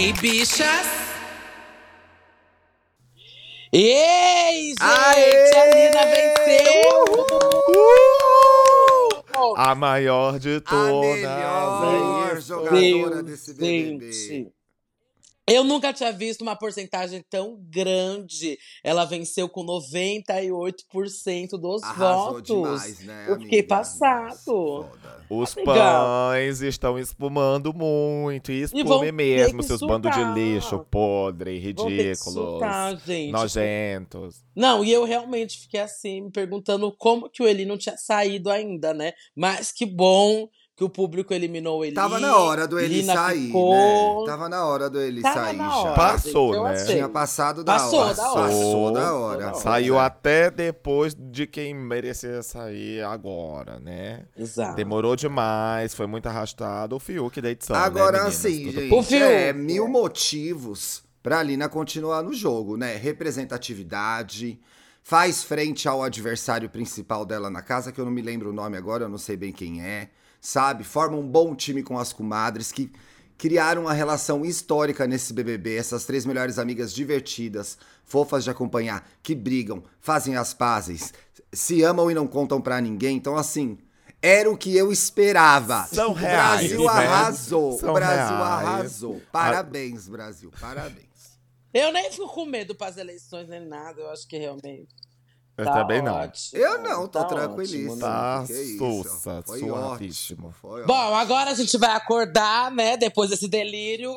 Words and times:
Ei, 0.00 0.14
bichas! 0.14 0.86
Ei, 3.70 4.70
gente! 4.70 4.76
Aê! 4.80 5.50
A 5.54 5.64
Lina 5.74 6.04
venceu! 6.06 7.04
Uhul! 9.36 9.54
A 9.58 9.74
maior 9.74 10.38
de 10.38 10.56
A 10.56 10.60
todas. 10.62 11.20
melhor 11.20 12.34
é 12.34 12.40
jogadora 12.40 12.80
Deus, 12.80 13.24
desse 13.24 13.52
BBB. 13.52 14.10
gente. 14.12 14.52
Eu 15.50 15.64
nunca 15.64 15.92
tinha 15.92 16.12
visto 16.12 16.42
uma 16.42 16.54
porcentagem 16.54 17.24
tão 17.28 17.58
grande. 17.60 18.56
Ela 18.84 19.04
venceu 19.04 19.48
com 19.48 19.64
98% 19.66 21.50
dos 21.58 21.82
Arrasou 21.82 22.32
votos. 22.34 22.46
demais, 22.46 23.00
né, 23.00 23.26
Eu 23.28 23.34
fiquei 23.40 23.58
amiga? 23.60 23.68
passado. 23.76 24.36
Foda. 24.44 25.20
Os 25.28 25.54
Legal. 25.54 26.30
pães 26.32 26.60
estão 26.60 26.98
espumando 26.98 27.72
muito. 27.72 28.50
E 28.50 28.62
espume 28.62 29.12
mesmo, 29.12 29.62
seus 29.62 29.80
bandos 29.80 30.10
de 30.12 30.24
lixo 30.34 30.78
podre, 30.90 31.56
ridículos, 31.58 32.18
surtar, 32.32 32.96
gente. 32.98 33.30
nojentos. 33.30 34.42
Não, 34.56 34.84
e 34.84 34.92
eu 34.92 35.04
realmente 35.04 35.58
fiquei 35.60 35.80
assim, 35.80 36.22
me 36.22 36.30
perguntando 36.30 36.90
como 36.98 37.28
que 37.30 37.42
o 37.42 37.46
Eli 37.46 37.64
não 37.64 37.78
tinha 37.78 37.96
saído 37.96 38.50
ainda, 38.50 38.92
né? 38.92 39.12
Mas 39.34 39.70
que 39.70 39.86
bom 39.86 40.48
que 40.80 40.84
o 40.84 40.88
público 40.88 41.34
eliminou 41.34 41.84
ele. 41.84 41.94
Tava 41.94 42.18
na 42.18 42.34
hora 42.38 42.66
do 42.66 42.80
ele 42.80 43.02
Lina 43.02 43.12
sair, 43.12 43.48
ficou. 43.48 44.24
né? 44.24 44.30
Tava 44.30 44.48
na 44.48 44.64
hora 44.64 44.88
do 44.88 44.98
ele 44.98 45.20
Tava 45.20 45.34
sair 45.44 45.56
já. 45.58 45.76
hora, 45.76 45.94
Passou, 45.94 46.54
eu 46.54 46.64
né? 46.64 46.70
achei. 46.72 46.94
Tinha 46.94 47.06
passado 47.10 47.62
da 47.62 47.74
Passou 47.74 47.98
hora. 47.98 48.14
da 48.14 48.32
hora. 48.32 48.40
Passou 48.48 48.92
da 48.92 49.00
Passou 49.00 49.20
hora. 49.20 49.38
da 49.42 49.46
hora. 49.50 49.54
Saiu 49.56 49.92
Pois 49.92 50.02
é. 50.02 50.06
até 50.06 50.50
depois 50.50 51.14
de 51.14 51.46
quem 51.46 51.74
merecia 51.74 52.42
sair 52.42 53.02
agora, 53.02 53.78
né? 53.78 54.24
Exato. 54.34 54.74
Demorou 54.74 55.14
demais, 55.16 55.94
foi 55.94 56.06
muito 56.06 56.26
arrastado. 56.30 56.96
O 56.96 56.98
Fiuk 56.98 57.42
da 57.42 57.50
edição. 57.50 57.76
Agora 57.76 58.12
né, 58.12 58.18
meninas? 58.24 58.34
sim, 58.36 58.64
Tudo- 58.64 58.80
gente. 58.80 58.94
O 58.94 59.02
Fiuk. 59.02 59.22
É, 59.22 59.52
mil 59.52 59.86
motivos 59.86 61.02
pra 61.22 61.42
Lina 61.42 61.68
continuar 61.68 62.22
no 62.22 62.32
jogo, 62.32 62.78
né? 62.78 62.96
Representatividade, 62.96 64.58
faz 65.02 65.42
frente 65.42 65.86
ao 65.86 66.02
adversário 66.02 66.70
principal 66.70 67.26
dela 67.26 67.50
na 67.50 67.60
casa, 67.60 67.92
que 67.92 68.00
eu 68.00 68.04
não 68.06 68.12
me 68.12 68.22
lembro 68.22 68.48
o 68.48 68.52
nome 68.54 68.78
agora, 68.78 69.04
eu 69.04 69.08
não 69.10 69.18
sei 69.18 69.36
bem 69.36 69.52
quem 69.52 69.82
é, 69.84 70.08
sabe? 70.40 70.84
Forma 70.84 71.16
um 71.16 71.26
bom 71.26 71.54
time 71.54 71.82
com 71.82 71.98
as 71.98 72.12
comadres 72.12 72.72
que 72.72 72.90
criaram 73.36 73.82
uma 73.82 73.92
relação 73.92 74.44
histórica 74.44 75.06
nesse 75.06 75.32
BBB. 75.32 75.76
Essas 75.76 76.04
três 76.04 76.26
melhores 76.26 76.58
amigas 76.58 76.92
divertidas, 76.92 77.78
fofas 78.04 78.44
de 78.44 78.50
acompanhar, 78.50 79.08
que 79.22 79.34
brigam, 79.34 79.82
fazem 80.00 80.36
as 80.36 80.52
pazes, 80.52 81.12
se 81.52 81.82
amam 81.82 82.10
e 82.10 82.14
não 82.14 82.26
contam 82.26 82.60
pra 82.60 82.80
ninguém. 82.80 83.16
Então, 83.16 83.36
assim. 83.36 83.78
Era 84.22 84.50
o 84.50 84.56
que 84.56 84.76
eu 84.76 84.92
esperava. 84.92 85.86
São 85.86 86.10
o 86.10 86.12
reais, 86.12 86.68
Brasil 86.68 86.84
né? 86.84 86.90
arrasou. 86.90 87.78
São 87.78 87.88
o 87.88 87.94
Brasil 87.94 88.36
reais. 88.36 88.42
arrasou. 88.42 89.22
Parabéns, 89.32 90.08
Brasil. 90.08 90.52
Parabéns. 90.60 91.38
Eu 91.72 91.90
nem 91.90 92.10
fico 92.10 92.28
com 92.28 92.44
medo 92.44 92.74
para 92.74 92.88
as 92.88 92.98
eleições 92.98 93.48
nem 93.48 93.66
nada. 93.66 93.98
Eu 93.98 94.10
acho 94.10 94.28
que 94.28 94.36
realmente. 94.36 94.94
Eu 95.60 95.64
tá 95.66 95.72
também 95.74 96.02
não. 96.02 96.14
ótimo, 96.14 96.62
Eu 96.62 96.82
não, 96.82 97.06
tô 97.06 97.18
tá 97.20 97.24
tranquilíssimo. 97.24 97.96
né? 97.96 98.00
Tá 98.00 98.44
sussa, 98.78 99.42
Foi 99.46 99.58
suavíssimo. 99.60 100.52
Foi 100.60 100.84
Bom, 100.84 101.14
agora 101.14 101.50
a 101.50 101.54
gente 101.54 101.76
vai 101.76 101.90
acordar, 101.90 102.70
né? 102.70 102.96
Depois 102.96 103.30
desse 103.30 103.46
delírio. 103.48 104.14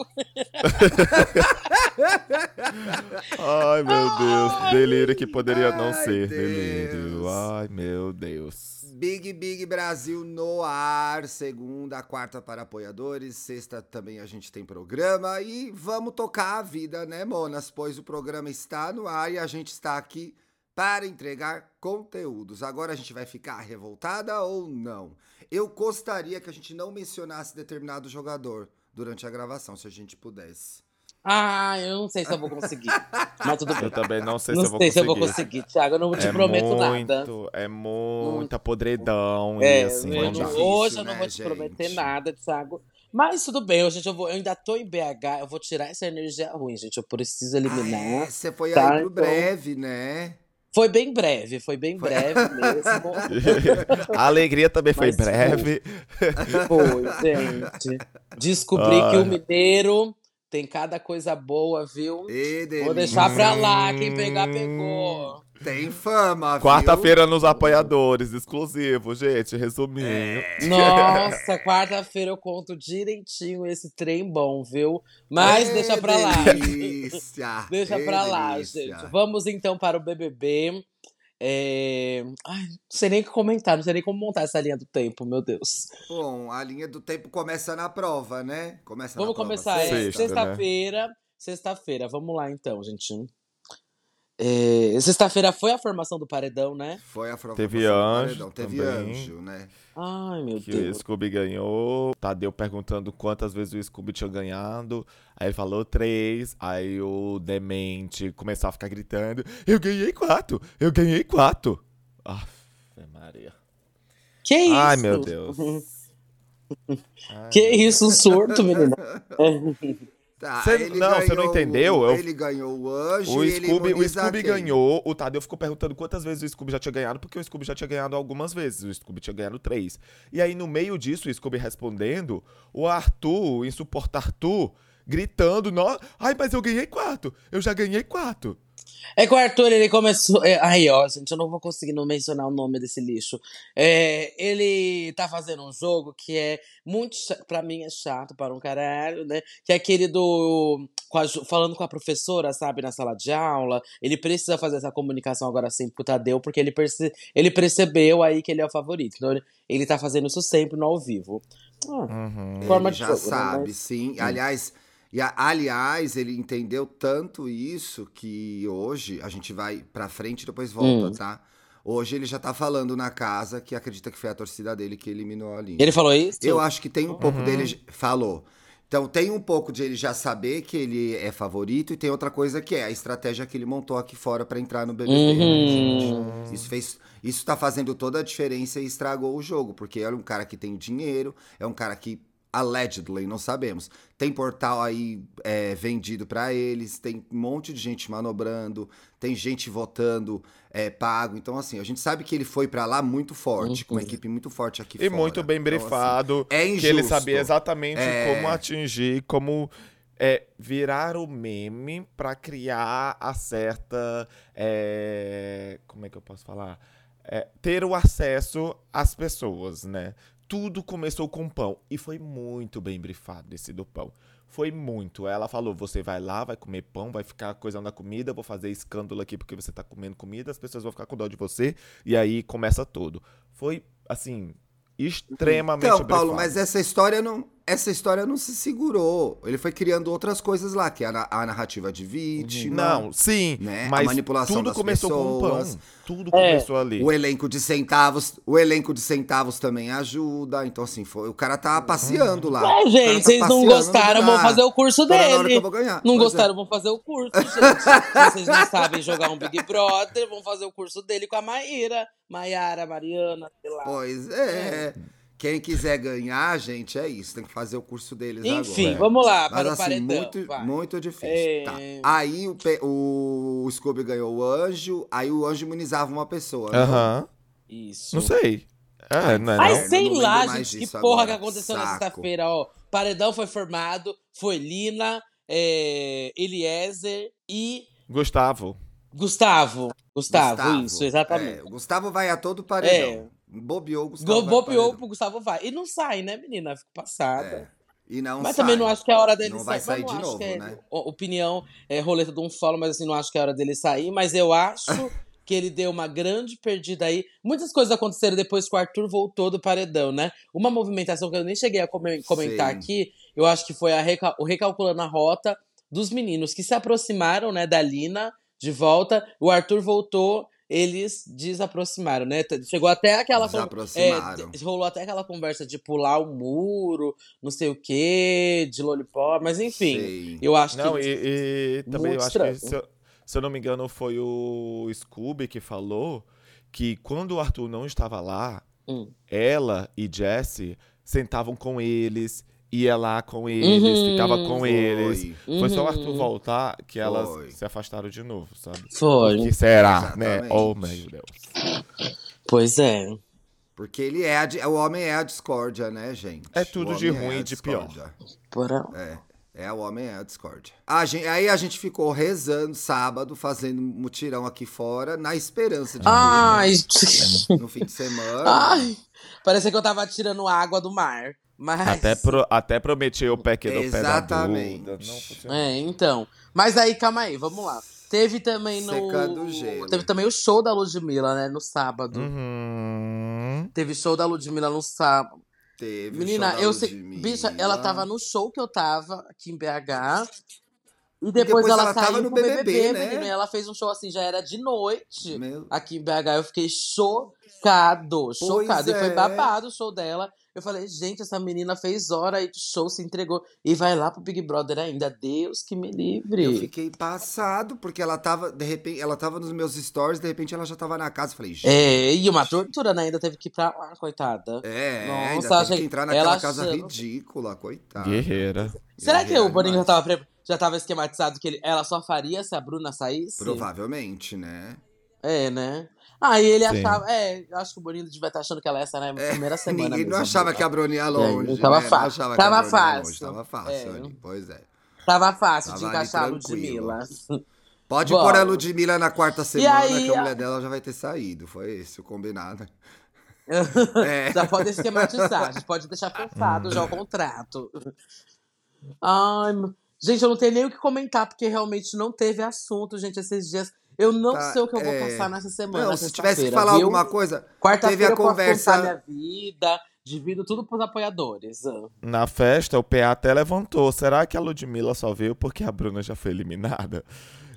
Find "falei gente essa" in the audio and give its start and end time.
400.61-401.39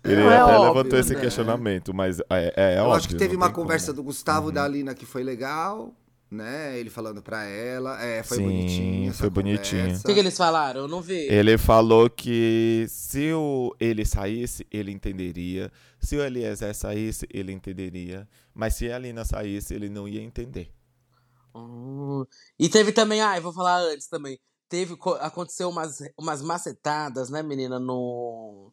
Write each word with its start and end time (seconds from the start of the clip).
Ele 0.04 0.20
É 0.22 0.36
até 0.36 0.54
óbvio, 0.54 0.68
levantou 0.74 0.98
esse 0.98 1.14
né? 1.14 1.20
questionamento, 1.20 1.92
mas 1.92 2.20
é, 2.20 2.24
é, 2.30 2.52
é 2.56 2.78
eu 2.78 2.82
óbvio. 2.82 2.96
acho 2.96 3.08
que 3.08 3.16
teve 3.16 3.34
uma 3.34 3.46
tem 3.46 3.54
como. 3.54 3.64
conversa 3.66 3.92
do 3.92 4.02
Gustavo 4.04 4.44
Uhum. 4.46 4.52
e 4.52 4.54
da 4.54 4.62
Alina 4.64 4.94
que 4.94 5.04
foi 5.04 5.24
legal, 5.24 5.92
né? 6.30 6.78
Ele 6.78 6.90
falando 6.90 7.23
pra 7.23 7.45
ela. 7.45 8.02
É, 8.02 8.23
foi 8.23 8.38
Sim, 8.38 8.45
bonitinho. 8.45 9.14
foi 9.14 9.30
bonitinho. 9.30 9.80
O 9.80 9.85
conversa. 9.85 10.06
que, 10.09 10.14
que 10.14 10.21
eles 10.21 10.37
falaram? 10.37 10.80
Eu 10.83 10.88
não 10.88 11.00
vi. 11.00 11.26
Ele 11.28 11.56
falou 11.59 12.09
que 12.11 12.87
se 12.88 13.33
o, 13.33 13.75
ele 13.78 14.04
saísse, 14.04 14.66
ele 14.71 14.90
entenderia. 14.90 15.71
Se 16.00 16.16
o 16.16 16.23
Eliezer 16.25 16.75
saísse, 16.75 17.26
ele 17.33 17.52
entenderia. 17.52 18.28
Mas 18.54 18.75
se 18.75 18.90
a 18.90 18.97
Alina 18.97 19.25
saísse, 19.25 19.75
ele 19.75 19.88
não 19.88 20.06
ia 20.09 20.23
entender. 20.23 20.71
Hum. 21.54 22.25
E 22.59 22.68
teve 22.68 22.92
também, 22.92 23.21
ah, 23.23 23.37
eu 23.37 23.42
vou 23.42 23.52
falar 23.52 23.78
antes 23.78 24.06
também. 24.09 24.38
teve, 24.68 24.97
co- 24.97 25.14
aconteceu 25.21 25.68
umas, 25.71 25.99
umas 26.18 26.42
macetadas, 26.42 27.30
né, 27.30 27.42
menina, 27.42 27.78
no, 27.78 28.73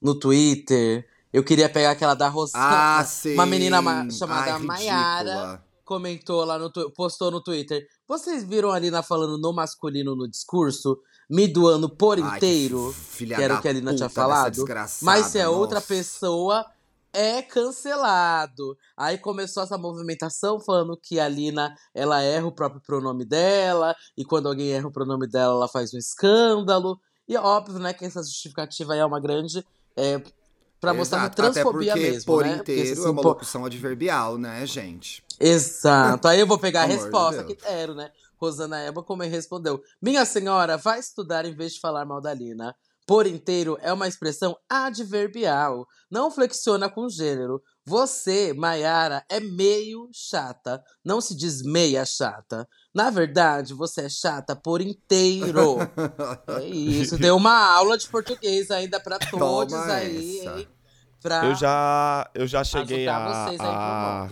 no 0.00 0.14
Twitter. 0.18 1.06
Eu 1.32 1.44
queria 1.44 1.68
pegar 1.68 1.90
aquela 1.92 2.14
da 2.14 2.28
Rosana. 2.28 2.64
Ah, 3.00 3.04
sim. 3.04 3.34
Uma 3.34 3.44
menina 3.46 3.82
ma- 3.82 4.08
chamada 4.10 4.54
Ai, 4.54 4.62
Maiara. 4.62 5.62
Comentou 5.84 6.44
lá 6.44 6.58
no 6.58 6.70
postou 6.92 7.30
no 7.30 7.42
Twitter. 7.42 7.86
Vocês 8.08 8.44
viram 8.44 8.70
a 8.70 8.78
Lina 8.78 9.02
falando 9.02 9.38
no 9.38 9.52
masculino 9.52 10.16
no 10.16 10.28
discurso, 10.28 10.98
me 11.28 11.46
doando 11.46 11.88
por 11.88 12.18
Ai, 12.18 12.30
que 12.30 12.36
inteiro, 12.36 12.92
filha 12.92 13.36
que 13.36 13.42
era 13.42 13.54
o 13.54 13.60
que 13.60 13.68
a 13.68 13.72
Lina 13.72 13.94
tinha 13.94 14.08
falado. 14.08 14.64
Mas 15.02 15.26
se 15.26 15.38
é 15.38 15.48
outra 15.48 15.76
nossa. 15.76 15.88
pessoa, 15.88 16.66
é 17.12 17.40
cancelado. 17.42 18.76
Aí 18.96 19.16
começou 19.16 19.62
essa 19.62 19.78
movimentação 19.78 20.58
falando 20.58 20.98
que 21.00 21.20
a 21.20 21.28
Lina, 21.28 21.74
ela 21.94 22.20
erra 22.20 22.46
o 22.46 22.52
próprio 22.52 22.82
pronome 22.82 23.24
dela, 23.24 23.94
e 24.16 24.24
quando 24.24 24.48
alguém 24.48 24.72
erra 24.72 24.88
o 24.88 24.92
pronome 24.92 25.28
dela, 25.28 25.54
ela 25.54 25.68
faz 25.68 25.94
um 25.94 25.98
escândalo. 25.98 26.98
E 27.28 27.36
é 27.36 27.40
óbvio, 27.40 27.78
né, 27.78 27.94
que 27.94 28.04
essa 28.04 28.22
justificativa 28.22 28.92
aí 28.92 28.98
é 28.98 29.04
uma 29.04 29.20
grande. 29.20 29.64
É, 29.96 30.20
pra 30.84 30.94
mostrar 30.94 31.18
uma 31.18 31.26
Exato, 31.26 31.42
Até 31.42 31.52
transfobia 31.52 31.92
porque 31.92 32.10
mesmo, 32.10 32.26
por 32.26 32.44
né? 32.44 32.56
Porque 32.56 32.72
inteiro 32.72 32.92
esse 32.92 33.06
é 33.06 33.10
uma 33.10 33.22
locução 33.22 33.64
adverbial, 33.64 34.38
né, 34.38 34.66
gente? 34.66 35.24
Exato. 35.40 36.28
Aí 36.28 36.40
eu 36.40 36.46
vou 36.46 36.58
pegar 36.58 36.82
a 36.82 36.86
de 36.86 36.92
resposta 36.92 37.42
Deus. 37.42 37.58
que 37.58 37.66
deram, 37.66 37.94
né? 37.94 38.10
Rosana 38.36 38.80
Eba 38.84 39.02
como 39.02 39.22
ele 39.22 39.30
respondeu. 39.30 39.82
Minha 40.00 40.24
senhora, 40.24 40.76
vai 40.76 40.98
estudar 40.98 41.44
em 41.44 41.54
vez 41.54 41.74
de 41.74 41.80
falar 41.80 42.04
mal 42.04 42.20
da 42.20 42.32
Lina. 42.32 42.74
Por 43.06 43.26
inteiro 43.26 43.78
é 43.82 43.92
uma 43.92 44.08
expressão 44.08 44.56
adverbial. 44.68 45.86
Não 46.10 46.30
flexiona 46.30 46.88
com 46.88 47.08
gênero. 47.08 47.62
Você, 47.86 48.52
Maiara, 48.54 49.24
é 49.28 49.38
meio 49.40 50.08
chata. 50.12 50.82
Não 51.04 51.20
se 51.20 51.34
diz 51.34 51.62
meia 51.62 52.04
chata. 52.06 52.66
Na 52.94 53.10
verdade, 53.10 53.74
você 53.74 54.02
é 54.02 54.08
chata 54.08 54.56
por 54.56 54.80
inteiro. 54.80 55.76
É 56.60 56.64
isso. 56.66 57.18
Deu 57.18 57.36
uma 57.36 57.52
aula 57.74 57.98
de 57.98 58.08
português 58.08 58.70
ainda 58.70 58.98
pra 59.00 59.18
todos 59.18 59.74
Toma 59.74 59.92
aí, 59.92 60.40
essa. 60.40 60.58
hein? 60.60 60.68
Pra 61.20 61.44
Eu 61.46 61.54
já, 61.54 62.30
eu 62.34 62.46
já 62.46 62.62
cheguei 62.64 63.08
ajudar 63.08 63.26
a, 63.26 63.46
vocês 63.48 63.60
aí 63.60 63.66
com 63.66 63.72
a. 63.72 64.28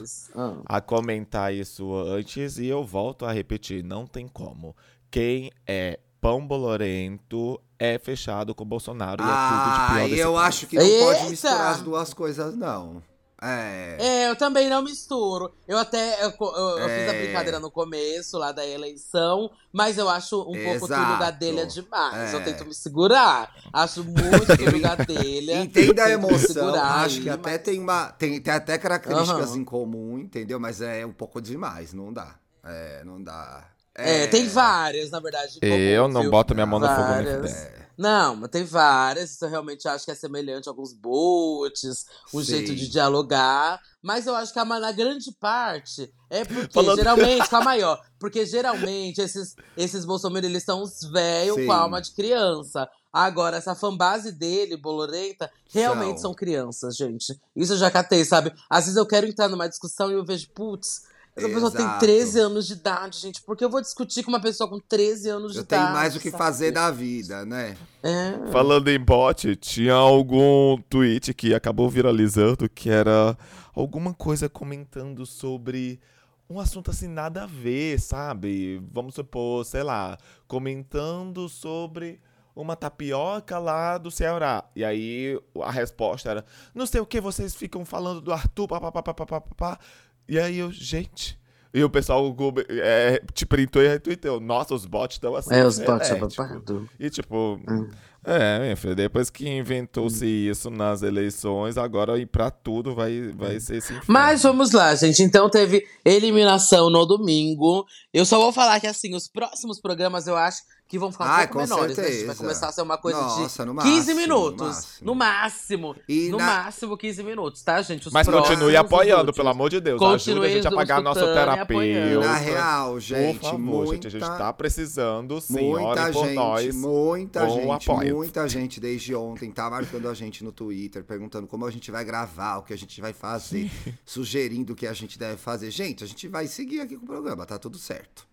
Ah. 0.69 0.77
a 0.77 0.81
comentar 0.81 1.53
isso 1.55 1.95
antes 1.95 2.59
e 2.59 2.67
eu 2.67 2.85
volto 2.85 3.25
a 3.25 3.33
repetir, 3.33 3.83
não 3.83 4.07
tem 4.07 4.29
como. 4.29 4.77
Quem 5.11 5.51
é 5.67 5.99
pão 6.21 6.47
bolorento 6.47 7.59
é 7.79 7.99
fechado 7.99 8.55
com 8.55 8.65
Bolsonaro 8.65 9.23
e 9.23 9.27
é 9.27 9.29
tudo 9.29 9.35
de 9.35 9.81
Ah, 9.81 9.89
pior 9.95 10.09
desse 10.09 10.21
eu 10.21 10.33
país. 10.35 10.47
acho 10.49 10.67
que 10.67 10.77
não 10.77 10.85
pode 10.85 11.19
Eita! 11.19 11.31
misturar 11.31 11.67
as 11.73 11.81
duas 11.83 12.15
coisas, 12.15 12.55
não. 12.55 13.03
É. 13.45 13.97
É, 13.99 14.31
eu 14.31 14.37
também 14.37 14.69
não 14.71 14.83
misturo. 14.83 15.53
Eu 15.67 15.77
até 15.79 16.25
eu, 16.25 16.33
eu- 16.41 16.79
eu 16.79 16.89
fiz 16.89 17.09
a 17.09 17.15
É. 17.15 17.23
brincadeira 17.25 17.59
no 17.59 17.71
começo, 17.71 18.39
lá 18.39 18.53
da 18.53 18.65
eleição, 18.67 19.51
mas 19.73 19.99
eu 19.99 20.09
acho 20.09 20.41
um 20.43 20.53
pouco 20.53 20.85
Exato. 20.87 21.03
Túlio 21.03 21.19
Gadelha 21.19 21.67
demais. 21.67 22.33
É. 22.33 22.37
Eu 22.37 22.45
tento 22.45 22.65
me 22.65 22.75
segurar. 22.75 23.53
Acho 23.73 24.05
muito 24.05 24.57
Túlio 24.57 24.81
Gadelha. 24.81 25.57
Entenda 25.63 26.05
a 26.05 26.11
emoção. 26.13 26.75
Acho 26.75 27.17
aí, 27.17 27.23
que 27.23 27.31
até 27.31 27.59
tem 27.59 27.81
uma. 27.81 28.13
Tem, 28.13 28.41
tem 28.41 28.55
até 28.55 28.79
características 28.79 29.51
Aham. 29.51 29.59
em 29.59 29.65
comum, 29.65 30.19
entendeu? 30.19 30.61
Mas 30.61 30.81
é 30.81 31.05
um 31.05 31.13
pouco 31.13 31.41
demais, 31.41 31.93
não 31.93 32.13
dá. 32.13 32.37
É, 32.65 33.03
não 33.05 33.21
dá. 33.23 33.65
É, 33.95 34.27
tem 34.29 34.49
várias, 34.49 35.11
na 35.11 35.21
verdade. 35.21 35.59
Eu 35.61 36.05
comum, 36.05 36.15
não 36.15 36.23
viu? 36.23 36.31
boto 36.31 36.55
minha 36.55 36.65
mão 36.65 36.79
no 36.79 36.87
fogo 36.87 37.01
nem 37.01 37.09
Várias. 37.25 37.51
fudendo. 37.53 37.82
Não, 37.97 38.37
mas 38.37 38.51
tem 38.51 38.65
várias. 38.65 39.33
Isso 39.33 39.45
eu 39.45 39.49
realmente 39.51 39.87
acho 39.89 40.05
que 40.05 40.11
é 40.11 40.15
semelhante 40.15 40.69
a 40.69 40.73
alguns 40.73 40.93
boots, 40.93 42.07
um 42.33 42.41
Sim. 42.41 42.45
jeito 42.45 42.75
de 42.75 42.89
dialogar. 42.89 43.81
Mas 44.03 44.27
eu 44.27 44.35
acho 44.35 44.53
que 44.53 44.59
a, 44.59 44.65
na 44.65 44.91
grande 44.93 45.31
parte 45.39 46.13
é 46.29 46.45
porque, 46.45 46.73
Falando- 46.73 46.97
geralmente, 46.99 47.49
calma 47.49 47.73
aí, 47.73 47.83
ó. 47.83 47.97
Porque 48.19 48.45
geralmente 48.45 49.21
esses, 49.21 49.55
esses 49.77 50.05
Bolsonaro, 50.05 50.45
eles 50.45 50.65
são 50.65 50.83
uns 50.83 51.01
velhos 51.11 51.65
com 51.67 51.73
alma 51.73 52.01
de 52.03 52.13
criança. 52.13 52.89
Agora, 53.13 53.59
essa 53.59 53.75
fanbase 53.75 54.33
dele, 54.33 54.77
Bolorenta, 54.77 55.51
realmente 55.71 56.21
São. 56.21 56.31
são 56.31 56.35
crianças, 56.35 56.97
gente. 56.97 57.39
Isso 57.55 57.75
eu 57.75 57.77
já 57.77 57.91
catei, 57.91 58.25
sabe? 58.25 58.53
Às 58.71 58.85
vezes 58.87 58.97
eu 58.97 59.07
quero 59.07 59.27
entrar 59.27 59.49
numa 59.49 59.69
discussão 59.69 60.11
e 60.11 60.15
eu 60.15 60.25
vejo, 60.25 60.49
putz, 60.55 61.03
essa 61.35 61.49
pessoa 61.49 61.71
tem 61.71 61.81
Exato. 61.81 62.01
13 62.01 62.39
anos 62.41 62.67
de 62.67 62.73
idade, 62.75 63.19
gente. 63.19 63.43
Por 63.43 63.57
que 63.57 63.65
eu 63.65 63.71
vou 63.71 63.81
discutir 63.81 64.23
com 64.23 64.31
uma 64.31 64.41
pessoa 64.41 64.69
com 64.69 64.79
13 64.79 65.29
anos 65.31 65.53
de 65.53 65.59
Eu 65.59 65.63
idade? 65.65 65.83
tenho 65.83 65.95
mais 65.95 66.15
o 66.15 66.21
que 66.21 66.31
sabe? 66.31 66.43
fazer 66.45 66.73
da 66.73 66.91
vida, 66.91 67.45
né? 67.47 67.77
É. 68.03 68.51
Falando 68.51 68.89
em 68.89 68.99
bot, 68.99 69.57
tinha 69.57 69.95
algum 69.95 70.77
tweet 70.91 71.33
que 71.33 71.55
acabou 71.55 71.89
viralizando 71.89 72.69
que 72.69 72.91
era 72.91 73.37
alguma 73.75 74.13
coisa 74.13 74.49
comentando 74.49 75.25
sobre 75.25 75.99
um 76.51 76.61
assunto 76.61 76.91
assim 76.91 77.09
nada 77.09 77.45
a 77.45 77.47
ver, 77.47 77.99
sabe? 77.99 78.83
Vamos 78.93 79.15
supor, 79.15 79.65
sei 79.65 79.83
lá, 79.83 80.19
comentando 80.47 81.49
sobre 81.49 82.21
uma 82.55 82.77
tapioca 82.77 83.59
lá 83.59 83.97
do 83.97 84.11
Ceará. 84.11 84.63
E 84.77 84.85
aí 84.85 85.41
a 85.63 85.71
resposta 85.71 86.31
era: 86.31 86.45
não 86.75 86.85
sei 86.85 87.01
o 87.01 87.07
que 87.07 87.23
vocês 87.23 87.55
ficam 87.55 87.87
falando 87.87 88.21
do 88.21 88.31
Arthur, 88.33 88.69
papapá, 88.69 89.03
papapá. 89.15 89.79
E 90.29 90.39
aí 90.39 90.59
eu, 90.59 90.71
gente. 90.71 91.39
E 91.75 91.83
o 91.83 91.89
pessoal 91.89 92.31
Google, 92.35 92.63
é, 92.69 93.23
te 93.33 93.47
printou 93.47 93.83
e 93.83 93.89
retweetou. 93.89 94.39
Nossa, 94.41 94.75
os 94.75 94.85
bots 94.85 95.17
estão 95.17 95.35
assim. 95.35 95.55
É, 95.55 95.65
os 95.67 95.79
bots 95.79 96.11
é 96.11 96.15
frenéticos. 96.17 96.37
babado. 96.37 96.89
E 97.01 97.09
tipo, 97.09 97.59
Hum. 97.67 97.89
é, 98.23 98.59
minha 98.61 98.77
filha, 98.77 98.95
depois 98.95 99.31
que 99.31 99.49
inventou-se 99.49 100.27
isso 100.27 100.69
nas 100.71 101.01
eleições, 101.03 101.79
agora 101.79 102.19
ir 102.19 102.27
pra 102.27 102.51
tudo 102.51 102.95
vai, 102.95 103.33
vai 103.35 103.59
ser 103.59 103.77
esse 103.77 103.91
inferno. 103.91 104.05
Mas 104.07 104.43
vamos 104.43 104.73
lá, 104.73 104.95
gente. 104.95 105.23
Então 105.23 105.49
teve 105.49 105.83
eliminação 106.05 106.91
no 106.91 107.07
domingo. 107.07 107.87
Eu 108.13 108.27
só 108.27 108.39
vou 108.39 108.53
falar 108.53 108.79
que, 108.79 108.87
assim, 108.87 109.15
os 109.15 109.27
próximos 109.27 109.81
programas 109.81 110.27
eu 110.27 110.37
acho 110.37 110.59
que 110.93 110.99
vão 110.99 111.11
ficar 111.11 111.25
um 111.25 111.29
Ai, 111.29 111.49
pouco 111.49 111.55
com 111.55 111.75
menores. 111.75 111.97
né? 111.97 112.03
Vai 112.03 112.13
certeza. 112.13 112.35
começar 112.35 112.69
a 112.69 112.73
ser 112.73 112.83
uma 112.83 112.99
coisa 112.99 113.19
Nossa, 113.19 113.65
de 113.65 113.73
no 113.73 113.81
15 113.83 113.97
máximo, 113.99 114.15
minutos. 114.21 114.59
no 114.61 114.67
máximo. 114.67 115.07
No 115.07 115.15
máximo. 115.15 115.97
E 116.07 116.29
no 116.29 116.37
na- 116.37 116.45
máximo 116.47 116.97
15 116.99 117.23
minutos, 117.23 117.63
tá, 117.63 117.81
gente? 117.81 118.09
Os 118.09 118.13
Mas 118.13 118.29
continue 118.29 118.77
apoiando, 118.77 119.21
últimos. 119.21 119.37
pelo 119.39 119.49
amor 119.49 119.71
de 119.71 119.81
Deus. 119.81 119.99
Continue 119.99 120.41
Ajuda 120.41 120.47
a 120.47 120.51
gente 120.51 120.67
a 120.69 120.71
pagar 120.71 121.01
e 121.01 121.05
terapeuta. 121.15 121.63
apoiando. 121.63 122.21
Na 122.21 122.35
real, 122.37 123.01
gente, 123.01 123.39
Por 123.39 123.45
favor, 123.53 123.59
muita, 123.59 123.93
gente, 123.95 124.07
a 124.07 124.11
gente 124.11 124.39
tá 124.39 124.53
precisando, 124.53 125.41
sim. 125.41 125.55
muita 125.55 126.13
por 126.13 126.25
gente, 126.27 126.35
nós. 126.35 126.77
muita 126.77 127.49
gente, 127.49 127.91
apoio. 127.91 128.17
muita 128.17 128.47
gente 128.47 128.79
desde 128.79 129.15
ontem 129.15 129.51
tá 129.51 129.71
marcando 129.71 130.11
a 130.11 130.13
gente 130.13 130.45
no 130.45 130.53
Twitter, 130.53 131.03
perguntando 131.05 131.47
como 131.47 131.65
a 131.65 131.71
gente 131.71 131.91
vai 131.91 132.05
gravar, 132.05 132.59
o 132.59 132.63
que 132.65 132.75
a 132.75 132.77
gente 132.77 133.01
vai 133.01 133.15
fazer, 133.15 133.71
sugerindo 134.05 134.75
o 134.75 134.77
que 134.77 134.87
a 134.87 134.93
gente 134.93 135.19
deve 135.19 135.39
fazer. 135.39 135.71
Gente, 135.71 136.05
a 136.05 136.07
gente 136.07 136.29
vai 136.29 136.47
seguir 136.47 136.81
aqui 136.83 136.97
com 136.99 137.05
o 137.05 137.09
programa, 137.09 137.47
tá 137.47 137.59
tudo 137.59 137.79
certo. 137.79 138.27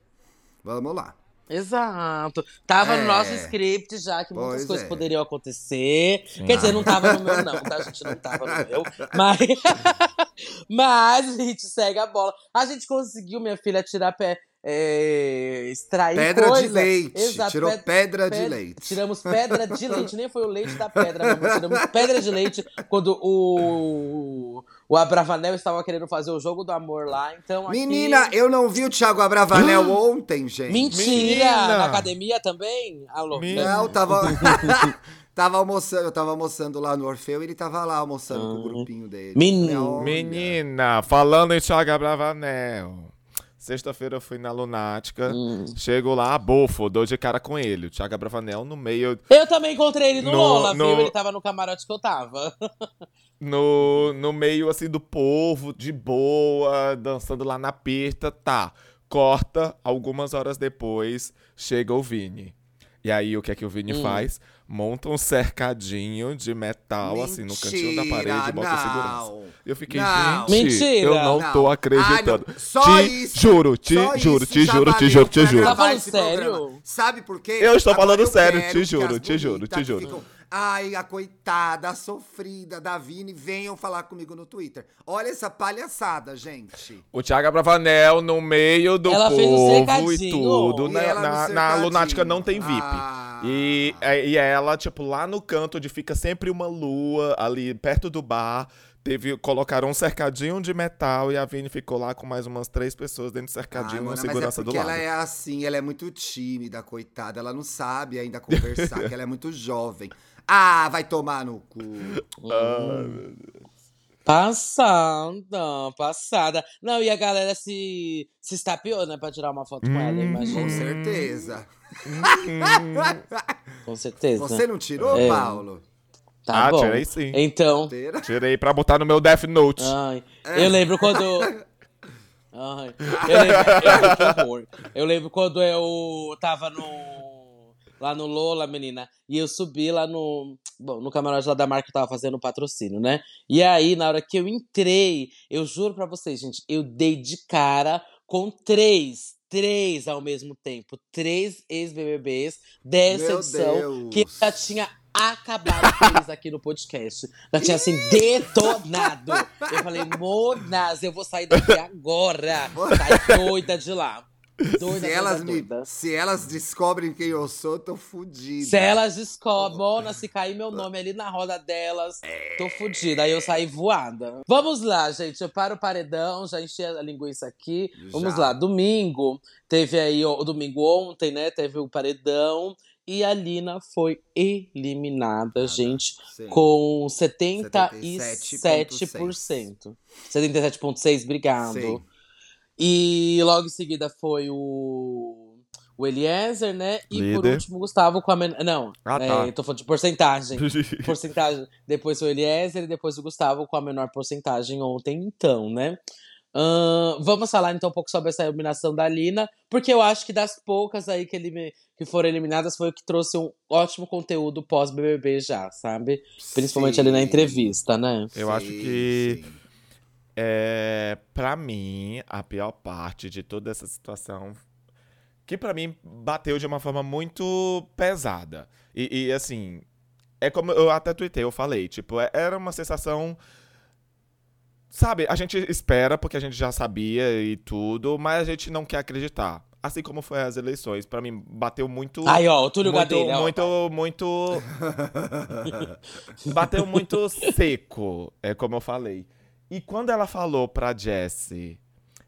Vamos 0.61 0.93
lá. 0.93 1.15
Exato. 1.49 2.45
Tava 2.67 2.95
no 2.95 3.03
É. 3.03 3.05
nosso 3.05 3.33
script 3.33 3.97
já 3.97 4.23
que 4.23 4.33
muitas 4.33 4.51
Pois 4.57 4.65
coisas 4.65 4.85
é. 4.85 4.87
poderiam 4.89 5.21
acontecer. 5.21 6.23
Quer 6.45 6.55
dizer, 6.57 6.71
não 6.71 6.83
tava 6.83 7.13
no 7.13 7.21
meu, 7.23 7.43
não, 7.43 7.59
tá? 7.61 7.77
A 7.77 7.81
gente 7.81 8.03
não 8.03 8.15
tava 8.15 8.45
no 8.45 8.69
meu. 8.69 8.83
Mas, 9.15 9.39
mas 10.69 11.27
a 11.39 11.43
gente 11.43 11.63
segue 11.63 11.99
a 11.99 12.05
bola. 12.07 12.33
A 12.53 12.65
gente 12.65 12.85
conseguiu, 12.87 13.39
minha 13.39 13.57
filha, 13.57 13.81
tirar 13.83 14.11
pé. 14.11 14.37
É, 14.61 15.69
extrair 15.71 16.17
Pedra 16.17 16.47
coisa. 16.47 16.67
de 16.67 16.73
leite. 16.73 17.17
Exato, 17.21 17.51
Tirou 17.51 17.69
ped- 17.71 17.83
pedra 17.83 18.29
de 18.29 18.37
ped- 18.37 18.49
leite. 18.49 18.81
Tiramos 18.81 19.21
pedra 19.21 19.65
de 19.65 19.87
leite, 19.87 20.15
nem 20.17 20.27
foi 20.27 20.43
o 20.43 20.47
leite 20.47 20.73
da 20.73 20.89
pedra, 20.89 21.35
não. 21.35 21.49
Tiramos 21.49 21.85
pedra 21.85 22.21
de 22.21 22.29
leite 22.29 22.65
quando 22.89 23.17
o, 23.21 24.61
o 24.89 24.97
Abravanel 24.97 25.55
estava 25.55 25.81
querendo 25.81 26.07
fazer 26.07 26.31
o 26.31 26.39
jogo 26.41 26.65
do 26.65 26.73
amor 26.73 27.07
lá. 27.07 27.33
Então, 27.35 27.69
aqui- 27.69 27.79
Menina, 27.79 28.27
eu 28.33 28.49
não 28.49 28.67
vi 28.67 28.83
o 28.83 28.89
Thiago 28.89 29.21
Abravanel 29.21 29.89
ontem, 29.91 30.47
gente. 30.49 30.73
Mentira! 30.73 31.05
Menina! 31.05 31.77
Na 31.77 31.85
academia 31.85 32.39
também? 32.41 33.05
Alô? 33.09 33.39
Menina. 33.39 33.77
Não, 33.77 33.87
tava. 33.87 34.21
tava 35.33 35.57
almoçando, 35.57 36.03
eu 36.03 36.11
tava 36.11 36.31
almoçando 36.31 36.81
lá 36.81 36.97
no 36.97 37.05
Orfeu 37.07 37.41
e 37.41 37.45
ele 37.45 37.55
tava 37.55 37.85
lá 37.85 37.95
almoçando 37.95 38.41
com 38.41 38.59
o 38.59 38.63
grupinho 38.73 39.07
dele. 39.07 39.33
Olha, 39.37 40.03
Menina, 40.03 41.01
falando 41.01 41.53
em 41.53 41.61
Thiago 41.61 41.97
Bravanel. 41.97 43.08
Sexta-feira 43.59 44.15
eu 44.15 44.21
fui 44.21 44.37
na 44.37 44.51
Lunática. 44.53 45.31
Hum. 45.35 45.65
Chego 45.75 46.15
lá, 46.15 46.37
bofo, 46.37 46.89
dou 46.89 47.05
de 47.05 47.17
cara 47.17 47.41
com 47.41 47.59
ele. 47.59 47.87
O 47.87 47.89
Thiago 47.89 48.17
Bravanel 48.17 48.63
no 48.63 48.77
meio 48.77 49.19
Eu 49.29 49.45
também 49.47 49.73
encontrei 49.73 50.11
ele 50.11 50.21
no, 50.21 50.31
No- 50.31 50.37
Lola, 50.37 50.73
no- 50.73 50.87
viu? 50.87 50.99
Ele 51.01 51.11
tava 51.11 51.29
no 51.29 51.41
camarote 51.41 51.85
que 51.85 51.91
eu 51.91 51.99
tava. 51.99 52.55
no, 53.39 54.13
no 54.13 54.31
meio 54.33 54.69
assim 54.69 54.89
do 54.89 54.99
povo, 54.99 55.73
de 55.73 55.91
boa, 55.91 56.95
dançando 56.95 57.43
lá 57.43 57.57
na 57.57 57.71
pista, 57.73 58.31
tá. 58.31 58.71
Corta, 59.09 59.75
algumas 59.83 60.33
horas 60.33 60.57
depois, 60.57 61.33
chega 61.55 61.93
o 61.93 62.01
Vini. 62.01 62.53
E 63.03 63.11
aí, 63.11 63.35
o 63.35 63.41
que 63.41 63.51
é 63.51 63.55
que 63.55 63.65
o 63.65 63.69
Vini 63.69 63.93
Hum. 63.93 64.01
faz? 64.01 64.39
Monta 64.71 65.09
um 65.09 65.17
cercadinho 65.17 66.35
de 66.35 66.53
metal, 66.53 67.23
assim, 67.23 67.43
no 67.43 67.57
cantinho 67.57 67.95
da 67.95 68.05
parede 68.05 68.51
bota 68.51 68.69
Mentira, 68.69 68.77
segurança. 68.77 69.33
Eu 69.65 69.75
fiquei, 69.75 69.99
Não. 69.99 70.47
gente, 70.47 70.63
Mentira. 70.63 70.89
eu 71.07 71.15
não, 71.15 71.39
Não. 71.39 71.51
tô 71.51 71.67
Ah, 71.67 71.73
acreditando. 71.73 72.45
não. 72.47 72.53
Só 72.59 72.81
te 73.01 73.23
isso- 73.23 73.39
juro, 73.39 73.75
te 73.75 73.95
só 73.95 74.15
juro, 74.15 74.43
isso 74.43 74.53
te 74.53 74.65
juro, 74.65 74.93
te 74.93 75.09
juro, 75.09 75.27
te 75.29 75.45
juro. 75.47 75.63
Tá 75.65 75.75
falando 75.75 75.99
sério? 75.99 76.38
programa. 76.51 76.79
Sabe 76.83 77.21
por 77.23 77.41
quê? 77.41 77.57
Eu 77.61 77.75
estou 77.75 77.93
Agora 77.93 78.07
falando 78.09 78.19
eu 78.19 78.27
sério, 78.27 78.61
te 78.71 78.83
juro, 78.85 79.19
te 79.19 79.38
juro, 79.39 79.67
te 79.67 79.83
juro. 79.83 80.23
Ai, 80.51 80.95
a 80.95 81.03
coitada, 81.03 81.89
a 81.89 81.95
sofrida 81.95 82.81
da 82.81 82.97
Vini, 82.97 83.33
venham 83.33 83.77
falar 83.77 84.03
comigo 84.03 84.35
no 84.35 84.47
Twitter. 84.47 84.85
Olha 85.05 85.27
essa 85.29 85.47
palhaçada, 85.49 86.35
gente. 86.35 87.03
O 87.11 87.21
Thiago 87.21 87.47
Abravanel 87.47 88.19
no 88.21 88.41
meio 88.41 88.97
do 88.97 89.11
Ela 89.11 89.29
povo 89.29 90.11
e 90.11 90.17
cercadinho. 90.17 90.31
tudo. 90.35 90.87
E 90.87 90.91
Na, 90.91 91.13
na, 91.13 91.47
na. 91.49 91.75
Lunática 91.75 92.25
não 92.25 92.41
tem 92.41 92.59
VIP. 92.59 92.81
Ah. 92.81 93.41
E, 93.45 93.95
é, 94.01 94.25
e 94.25 94.37
ela, 94.37 94.75
tipo, 94.75 95.03
lá 95.03 95.27
no 95.27 95.39
canto 95.39 95.77
onde 95.77 95.87
fica 95.87 96.15
sempre 96.15 96.49
uma 96.49 96.65
lua, 96.67 97.35
ali 97.37 97.73
perto 97.75 98.09
do 98.09 98.21
bar, 98.21 98.67
teve, 99.03 99.37
colocaram 99.37 99.87
um 99.87 99.93
cercadinho 99.93 100.59
de 100.59 100.73
metal 100.73 101.31
e 101.31 101.37
a 101.37 101.45
Vini 101.45 101.69
ficou 101.69 101.97
lá 101.99 102.13
com 102.15 102.25
mais 102.25 102.47
umas 102.47 102.67
três 102.67 102.95
pessoas 102.95 103.31
dentro 103.31 103.47
do 103.47 103.51
cercadinho 103.51 103.93
Ai, 103.93 103.99
com 103.99 104.05
Mona, 104.05 104.17
segurança 104.17 104.61
é 104.61 104.63
do 104.63 104.71
porque 104.71 104.77
lado. 104.79 104.89
ela 104.89 104.97
é 104.97 105.09
assim, 105.09 105.63
ela 105.63 105.77
é 105.77 105.81
muito 105.81 106.09
tímida, 106.11 106.81
coitada. 106.81 107.39
Ela 107.39 107.53
não 107.53 107.63
sabe 107.63 108.17
ainda 108.19 108.39
conversar, 108.39 108.99
que 109.07 109.13
ela 109.13 109.23
é 109.23 109.27
muito 109.27 109.51
jovem. 109.53 110.09
Ah, 110.51 110.89
vai 110.89 111.03
tomar 111.03 111.45
no 111.45 111.59
cu. 111.69 111.79
Passada, 114.25 115.91
passada. 115.97 116.63
Não, 116.81 117.01
e 117.01 117.09
a 117.09 117.15
galera 117.15 117.53
se, 117.55 118.27
se 118.41 118.55
estapeou, 118.55 119.05
né, 119.05 119.17
pra 119.17 119.31
tirar 119.31 119.51
uma 119.51 119.65
foto 119.65 119.89
com 119.89 119.99
ela, 119.99 120.17
Hum, 120.17 120.21
imagina. 120.21 120.61
Com 120.61 120.69
certeza. 120.69 121.67
Com 123.85 123.95
certeza. 123.95 124.47
Você 124.47 124.67
não 124.67 124.77
tirou, 124.77 125.17
É. 125.19 125.27
Paulo? 125.27 125.81
Tá 126.45 126.67
Ah, 126.67 126.71
bom. 126.71 126.79
tirei 126.79 127.05
sim. 127.05 127.31
Então? 127.35 127.87
Tirei 128.23 128.57
pra 128.57 128.73
botar 128.73 128.97
no 128.99 129.05
meu 129.05 129.19
Death 129.19 129.43
Note. 129.43 129.83
ai, 129.85 130.23
eu 130.57 130.69
lembro 130.69 130.97
quando... 130.97 131.41
Ai, 132.51 132.93
eu 133.27 133.41
lembro, 133.41 134.57
eu. 134.57 134.67
Eu 134.95 135.05
lembro 135.05 135.29
quando 135.29 135.61
eu 135.61 136.35
tava 136.41 136.69
no... 136.69 136.83
Lá 137.99 138.15
no 138.15 138.25
Lola, 138.25 138.65
menina, 138.65 139.09
e 139.27 139.37
eu 139.37 139.47
subi 139.47 139.91
lá 139.91 140.07
no. 140.07 140.57
Bom, 140.79 141.01
no 141.01 141.11
camarote 141.11 141.47
lá 141.47 141.53
da 141.53 141.67
marca 141.67 141.87
que 141.87 141.91
tava 141.91 142.07
fazendo 142.07 142.35
o 142.35 142.39
patrocínio, 142.39 142.99
né? 142.99 143.21
E 143.49 143.61
aí, 143.61 143.95
na 143.95 144.07
hora 144.07 144.21
que 144.21 144.37
eu 144.37 144.47
entrei, 144.47 145.29
eu 145.49 145.65
juro 145.65 145.93
pra 145.93 146.05
vocês, 146.05 146.39
gente, 146.39 146.63
eu 146.69 146.81
dei 146.81 147.15
de 147.17 147.45
cara 147.47 148.01
com 148.25 148.49
três, 148.49 149.33
três 149.49 150.07
ao 150.07 150.21
mesmo 150.21 150.55
tempo. 150.63 150.97
Três 151.11 151.63
ex-BBBs 151.67 152.59
dessa 152.85 153.25
Meu 153.25 153.39
edição 153.39 153.75
Deus. 153.75 154.13
que 154.13 154.25
já 154.39 154.51
tinha 154.51 154.89
acabado 155.13 155.97
com 155.97 156.05
eles 156.15 156.29
aqui 156.29 156.51
no 156.51 156.59
podcast. 156.59 157.27
Já 157.53 157.59
tinha 157.59 157.75
assim, 157.75 157.97
detonado. 158.09 159.31
Eu 159.71 159.83
falei, 159.83 160.01
Monas, 160.17 161.03
eu 161.03 161.11
vou 161.11 161.25
sair 161.25 161.47
daqui 161.47 161.73
agora. 161.73 162.69
Sai 162.95 163.37
doida 163.37 163.77
de 163.77 163.91
lá. 163.91 164.28
Doida, 164.79 165.07
Se 165.07 165.11
elas, 165.11 165.43
me, 165.43 165.65
se 165.85 166.13
elas 166.13 166.45
descobrem 166.45 167.13
quem 167.13 167.27
eu 167.27 167.47
sou, 167.47 167.79
tô 167.79 167.95
fudida. 167.95 168.65
Se 168.65 168.77
elas 168.77 169.15
descobrem, 169.15 169.77
Mona, 169.77 170.13
se 170.13 170.27
cair 170.27 170.55
meu 170.55 170.69
nome 170.69 170.99
ali 170.99 171.13
na 171.13 171.29
roda 171.29 171.57
delas, 171.57 172.19
tô 172.57 172.69
fudida. 172.69 173.23
Aí 173.23 173.31
eu 173.31 173.39
saí 173.39 173.65
voada. 173.65 174.41
Vamos 174.47 174.81
lá, 174.81 175.09
gente. 175.11 175.41
Eu 175.41 175.49
paro 175.49 175.75
o 175.75 175.77
paredão, 175.79 176.45
já 176.45 176.59
enchi 176.61 176.83
a 176.83 177.01
linguiça 177.01 177.47
aqui. 177.47 177.89
Vamos 178.11 178.33
Já. 178.33 178.39
lá. 178.39 178.53
Domingo, 178.53 179.41
teve 179.67 179.99
aí, 179.99 180.25
o, 180.25 180.43
domingo 180.43 180.81
ontem, 180.81 181.31
né? 181.31 181.49
Teve 181.51 181.79
o 181.79 181.87
paredão. 181.87 182.75
E 183.07 183.23
a 183.23 183.33
Lina 183.33 183.79
foi 183.81 184.19
eliminada, 184.35 185.65
gente, 185.65 186.15
Sim. 186.35 186.47
com 186.47 187.07
77,6%. 187.09 188.59
77%. 188.59 189.95
77,6%, 190.31 191.23
obrigado. 191.23 191.73
Sim. 191.73 192.03
E 192.79 193.39
logo 193.43 193.65
em 193.65 193.69
seguida 193.69 194.09
foi 194.21 194.50
o, 194.50 195.57
o 195.98 196.07
Eliezer, 196.07 196.74
né? 196.74 197.00
E 197.12 197.33
por 197.33 197.43
Líder. 197.43 197.53
último, 197.53 197.75
o 197.77 197.79
Gustavo 197.79 198.21
com 198.21 198.31
a 198.31 198.36
menor. 198.36 198.63
Não, 198.63 198.93
Ah, 199.03 199.17
é, 199.21 199.27
tá. 199.27 199.45
eu 199.48 199.51
tô 199.53 199.63
falando 199.63 199.79
de 199.79 199.86
porcentagem. 199.86 200.57
porcentagem. 201.05 201.65
Depois 201.88 202.17
foi 202.19 202.29
o 202.29 202.31
Eliezer 202.31 202.83
e 202.83 202.88
depois 202.88 203.17
o 203.17 203.24
Gustavo 203.24 203.67
com 203.67 203.75
a 203.77 203.81
menor 203.81 204.09
porcentagem 204.13 204.81
ontem, 204.81 205.17
então, 205.25 205.69
né? 205.69 205.98
Ahn, 206.56 207.21
vamos 207.21 207.51
falar 207.51 207.75
então 207.75 207.89
um 207.91 207.93
pouco 207.93 208.10
sobre 208.10 208.30
essa 208.30 208.43
eliminação 208.43 208.95
da 208.95 209.08
Lina, 209.08 209.47
porque 209.69 209.93
eu 209.93 210.01
acho 210.01 210.25
que 210.25 210.34
das 210.34 210.53
poucas 210.65 211.08
aí 211.08 211.27
que, 211.27 211.36
elimi- 211.36 211.71
que 211.95 212.06
foram 212.06 212.27
eliminadas 212.27 212.75
foi 212.75 212.89
o 212.89 212.93
que 212.93 213.06
trouxe 213.06 213.38
um 213.38 213.51
ótimo 213.69 214.08
conteúdo 214.08 214.63
pós-BBB 214.65 215.41
já, 215.41 215.69
sabe? 215.69 216.19
Principalmente 216.56 216.99
ali 216.99 217.12
na 217.12 217.19
Sim. 217.19 217.25
entrevista, 217.25 217.99
né? 217.99 218.25
Eu 218.36 218.49
acho 218.51 218.65
Sim, 218.65 218.80
que 218.80 219.41
sim. 219.43 219.53
É, 220.41 221.17
pra 221.34 221.54
mim, 221.58 222.21
a 222.25 222.41
pior 222.41 222.71
parte 222.71 223.30
de 223.30 223.43
toda 223.43 223.69
essa 223.69 223.86
situação, 223.86 224.54
que 225.45 225.58
pra 225.58 225.73
mim 225.73 225.93
bateu 226.02 226.58
de 226.58 226.65
uma 226.65 226.80
forma 226.80 227.04
muito 227.04 227.86
pesada. 227.97 228.69
E, 228.95 229.25
e, 229.25 229.34
assim, 229.34 229.82
é 230.39 230.49
como 230.49 230.71
eu 230.71 230.89
até 230.89 231.13
tuitei, 231.13 231.43
eu 231.43 231.52
falei, 231.52 231.89
tipo, 231.89 232.21
é- 232.21 232.30
era 232.34 232.58
uma 232.58 232.71
sensação. 232.71 233.38
Sabe, 234.89 235.25
a 235.30 235.36
gente 235.36 235.58
espera 235.69 236.17
porque 236.17 236.38
a 236.38 236.39
gente 236.39 236.56
já 236.56 236.71
sabia 236.71 237.41
e 237.41 237.58
tudo, 237.58 238.17
mas 238.17 238.43
a 238.43 238.45
gente 238.52 238.71
não 238.71 238.86
quer 238.86 238.99
acreditar. 238.99 239.62
Assim 239.84 240.02
como 240.02 240.21
foi 240.21 240.41
as 240.41 240.56
eleições, 240.56 241.06
pra 241.06 241.19
mim 241.19 241.43
bateu 241.47 241.88
muito. 241.89 242.25
Aí, 242.30 242.47
ó, 242.47 242.63
o 242.65 242.69
Túlio 242.69 242.93
muito, 242.93 243.10
Gadelha, 243.10 243.38
ó. 243.38 243.41
muito, 243.41 243.89
muito. 243.91 244.63
Bateu 246.54 246.86
muito 246.86 247.28
seco, 247.28 248.32
é 248.41 248.54
como 248.54 248.75
eu 248.75 248.82
falei. 248.82 249.25
E 249.69 249.79
quando 249.82 250.10
ela 250.10 250.25
falou 250.27 250.67
pra 250.67 250.95
Jessie, 250.97 251.79